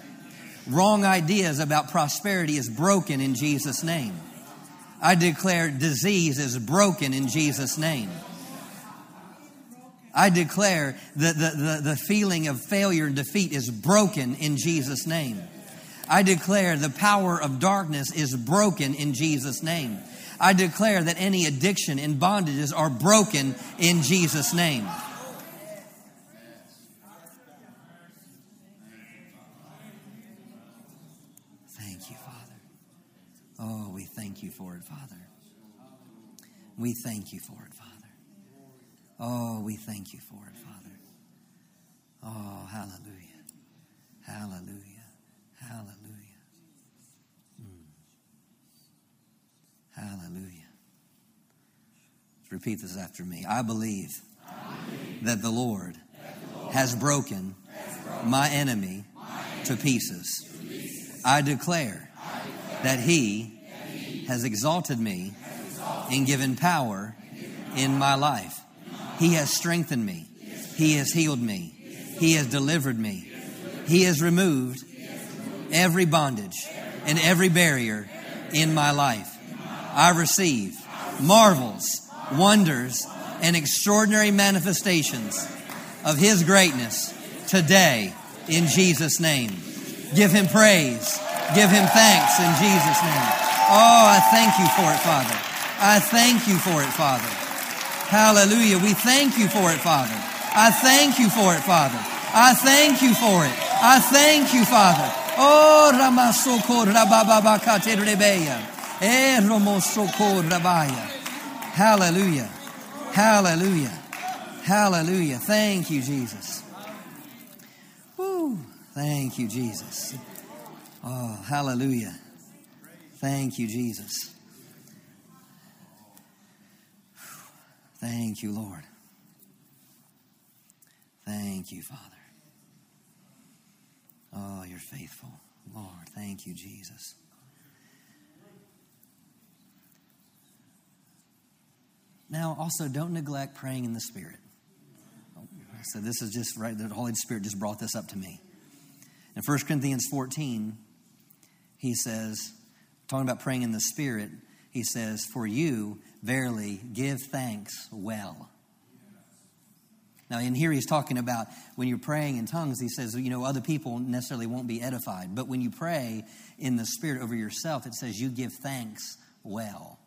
Wrong 0.66 1.04
ideas 1.04 1.60
about 1.60 1.92
prosperity 1.92 2.56
is 2.56 2.70
broken 2.70 3.20
in 3.20 3.36
Jesus' 3.36 3.84
name. 3.84 4.14
I 5.02 5.16
declare 5.16 5.70
disease 5.70 6.40
is 6.40 6.58
broken 6.58 7.14
in 7.14 7.28
Jesus' 7.28 7.78
name. 7.78 8.10
I 10.16 10.30
declare 10.30 10.96
that 11.18 11.36
the, 11.36 11.52
the, 11.58 11.90
the 11.90 11.96
feeling 11.98 12.48
of 12.48 12.62
failure 12.62 13.08
and 13.08 13.16
defeat 13.16 13.52
is 13.52 13.70
broken 13.70 14.36
in 14.36 14.56
Jesus' 14.56 15.06
name. 15.06 15.42
I 16.08 16.24
declare 16.24 16.78
the 16.78 16.90
power 16.90 17.42
of 17.42 17.60
darkness 17.60 18.14
is 18.14 18.34
broken 18.34 18.94
in 18.94 19.14
Jesus' 19.14 19.62
name. 19.62 19.98
I 20.40 20.54
declare 20.54 21.04
that 21.04 21.20
any 21.20 21.48
addiction 21.48 22.00
and 22.00 22.16
bondages 22.16 22.74
are 22.74 22.90
broken 22.90 23.56
in 23.78 24.04
Jesus' 24.04 24.54
name. 24.54 24.88
You 34.44 34.52
for 34.52 34.76
it, 34.76 34.84
Father. 34.84 35.22
We 36.78 36.94
thank 36.94 37.34
you 37.34 37.40
for 37.40 37.58
it, 37.66 37.74
Father. 37.74 37.90
Oh, 39.20 39.62
we 39.62 39.76
thank 39.76 40.14
you 40.14 40.20
for 40.20 40.46
it, 40.48 40.58
Father. 40.58 41.00
Oh, 42.24 42.66
hallelujah. 42.70 43.24
Hallelujah. 44.26 45.06
Hallelujah. 45.62 46.42
Mm. 47.62 47.84
Hallelujah. 49.96 50.68
Repeat 52.50 52.82
this 52.82 52.98
after 52.98 53.24
me. 53.24 53.46
I 53.48 53.62
believe, 53.62 54.22
I 54.48 54.52
believe 54.86 55.24
that, 55.26 55.42
the 55.42 55.50
Lord, 55.50 55.96
that 55.96 56.36
the 56.54 56.60
Lord 56.60 56.74
has 56.74 56.96
broken, 56.96 57.56
has 57.74 57.98
broken 58.04 58.30
my 58.30 58.50
enemy, 58.50 59.06
my 59.16 59.44
enemy 59.54 59.66
to, 59.66 59.76
pieces. 59.76 60.44
to 60.44 60.68
pieces. 60.68 61.22
I 61.26 61.42
declare, 61.42 62.10
I 62.18 62.42
declare 62.46 62.84
that 62.84 63.00
he 63.00 63.63
has 64.28 64.44
exalted 64.44 65.00
me 65.00 65.34
and 66.12 66.26
given 66.26 66.56
power 66.56 67.16
in 67.76 67.98
my 67.98 68.16
life. 68.16 68.62
He 69.20 69.34
has 69.34 69.52
strengthened 69.52 70.06
me. 70.06 70.28
He 70.76 70.96
has 70.96 71.12
healed 71.12 71.42
me. 71.42 71.74
He 72.20 72.34
has 72.34 72.48
delivered 72.48 73.00
me. 73.00 73.32
He 73.88 74.04
has 74.04 74.22
removed 74.22 74.84
every 75.72 76.06
bondage 76.06 76.68
and 77.06 77.20
every 77.20 77.50
barrier 77.50 78.10
in 78.54 78.74
my 78.74 78.92
life. 78.92 79.30
I 79.94 80.12
receive 80.12 80.76
marvels, 81.22 82.02
wonders, 82.34 83.06
and 83.42 83.56
extraordinary 83.56 84.32
manifestations 84.32 85.48
of 86.06 86.18
His 86.18 86.44
greatness 86.44 87.14
today 87.48 88.14
in 88.48 88.68
Jesus' 88.68 89.20
name. 89.20 89.52
Give 90.16 90.32
Him 90.32 90.48
praise. 90.48 91.20
Give 91.56 91.70
Him 91.70 91.86
thanks 91.88 92.40
in 92.40 92.52
Jesus' 92.62 93.04
name. 93.04 93.43
Oh, 93.70 94.06
I 94.12 94.20
thank 94.32 94.60
you 94.60 94.68
for 94.76 94.88
it, 94.92 95.00
Father. 95.00 95.38
I 95.80 96.00
thank 96.00 96.48
you 96.48 96.58
for 96.58 96.82
it, 96.82 96.92
Father. 96.94 97.32
Hallelujah. 98.10 98.78
We 98.78 98.94
thank 98.94 99.38
you 99.38 99.48
for 99.48 99.72
it, 99.72 99.80
Father. 99.80 100.14
I 100.56 100.70
thank 100.72 101.18
you 101.18 101.30
for 101.30 101.54
it, 101.56 101.62
Father. 101.62 101.98
I 102.34 102.54
thank 102.54 103.02
you 103.02 103.14
for 103.14 103.46
it. 103.46 103.56
I 103.82 104.00
thank 104.00 104.54
you, 104.54 104.66
Father. 104.66 105.10
Oh, 105.38 105.92
Ramasoko 105.94 106.86
Rabababakate 106.86 107.96
Rebeya. 107.96 108.60
Eh, 109.02 109.40
Romosoko 109.42 110.42
Rabaya. 110.48 111.10
Hallelujah. 111.74 112.50
Hallelujah. 113.12 114.00
Hallelujah. 114.64 115.38
Thank 115.40 115.90
you, 115.90 116.02
Jesus. 116.02 116.64
Woo. 118.18 118.58
Thank 118.94 119.40
you, 119.40 119.48
Jesus. 119.48 120.16
Oh, 121.04 121.38
hallelujah. 121.48 122.16
Thank 123.24 123.58
you, 123.58 123.68
Jesus. 123.70 124.36
Thank 128.02 128.44
you, 128.44 128.52
Lord. 128.52 128.84
Thank 131.26 131.72
you, 131.72 131.82
Father. 131.84 132.02
Oh, 134.36 134.66
you're 134.68 134.78
faithful. 134.78 135.30
Lord, 135.74 136.10
thank 136.14 136.46
you, 136.46 136.54
Jesus. 136.54 137.16
Now, 142.30 142.58
also, 142.60 142.90
don't 142.90 143.14
neglect 143.14 143.56
praying 143.56 143.86
in 143.86 143.94
the 143.94 144.02
Spirit. 144.02 144.40
So, 145.94 146.00
this 146.00 146.22
is 146.22 146.34
just 146.34 146.58
right, 146.58 146.78
the 146.78 146.94
Holy 146.94 147.14
Spirit 147.14 147.44
just 147.44 147.58
brought 147.58 147.80
this 147.80 147.96
up 147.96 148.10
to 148.10 148.18
me. 148.18 148.42
In 149.38 149.44
1 149.46 149.60
Corinthians 149.60 150.06
14, 150.12 150.78
he 151.78 151.94
says, 151.96 152.52
talking 153.14 153.30
about 153.30 153.42
praying 153.42 153.62
in 153.62 153.72
the 153.72 153.80
Spirit, 153.80 154.32
he 154.72 154.84
says, 154.84 155.24
For 155.32 155.46
you, 155.46 156.00
verily, 156.24 156.82
give 156.94 157.20
thanks 157.32 157.88
well. 157.92 158.50
Now, 160.32 160.40
in 160.40 160.56
here, 160.56 160.72
he's 160.72 160.88
talking 160.88 161.20
about 161.20 161.46
when 161.76 161.88
you're 161.88 162.00
praying 162.00 162.38
in 162.38 162.48
tongues, 162.48 162.82
he 162.82 162.90
says, 162.90 163.14
you 163.16 163.30
know, 163.30 163.46
other 163.46 163.62
people 163.62 164.00
necessarily 164.00 164.48
won't 164.48 164.68
be 164.68 164.82
edified. 164.82 165.36
But 165.36 165.48
when 165.48 165.62
you 165.62 165.70
pray 165.70 166.24
in 166.58 166.76
the 166.76 166.88
Spirit 166.88 167.22
over 167.22 167.36
yourself, 167.36 167.86
it 167.86 167.94
says, 167.94 168.20
you 168.20 168.30
give 168.30 168.52
thanks 168.64 169.18
well. 169.44 170.00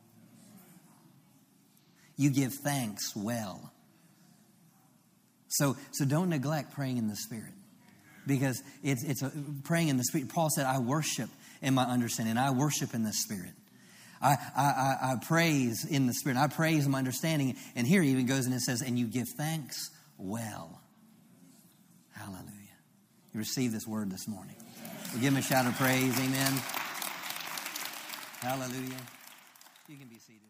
You 2.16 2.30
give 2.30 2.54
thanks 2.54 3.14
well. 3.14 3.72
So, 5.46 5.76
so 5.92 6.04
don't 6.04 6.30
neglect 6.30 6.74
praying 6.74 6.96
in 6.96 7.06
the 7.06 7.14
Spirit 7.14 7.52
because 8.26 8.60
it's, 8.82 9.04
it's 9.04 9.22
a, 9.22 9.30
praying 9.62 9.88
in 9.88 9.96
the 9.96 10.04
Spirit. 10.04 10.28
Paul 10.28 10.48
said, 10.50 10.66
I 10.66 10.80
worship 10.80 11.30
in 11.62 11.74
my 11.74 11.84
understanding, 11.84 12.38
I 12.38 12.50
worship 12.50 12.94
in 12.94 13.02
the 13.02 13.12
Spirit. 13.12 13.52
I, 14.20 14.36
I, 14.56 15.12
I, 15.12 15.16
praise 15.24 15.84
in 15.84 16.06
the 16.06 16.14
Spirit. 16.14 16.38
I 16.38 16.48
praise 16.48 16.86
in 16.86 16.92
my 16.92 16.98
understanding. 16.98 17.56
And 17.74 17.86
here 17.86 18.02
he 18.02 18.10
even 18.10 18.26
goes 18.26 18.46
and 18.46 18.54
it 18.54 18.60
says, 18.60 18.82
and 18.82 18.98
you 18.98 19.06
give 19.06 19.28
thanks 19.36 19.90
well. 20.16 20.80
Hallelujah. 22.14 22.50
You 23.34 23.40
receive 23.40 23.72
this 23.72 23.86
word 23.86 24.10
this 24.10 24.26
morning. 24.26 24.56
We'll 25.12 25.20
give 25.20 25.32
him 25.32 25.38
a 25.38 25.42
shout 25.42 25.66
of 25.66 25.76
praise. 25.76 26.18
Amen. 26.18 26.52
Hallelujah. 28.40 28.96
You 29.88 29.96
can 29.96 30.08
be 30.08 30.18
seated. 30.18 30.45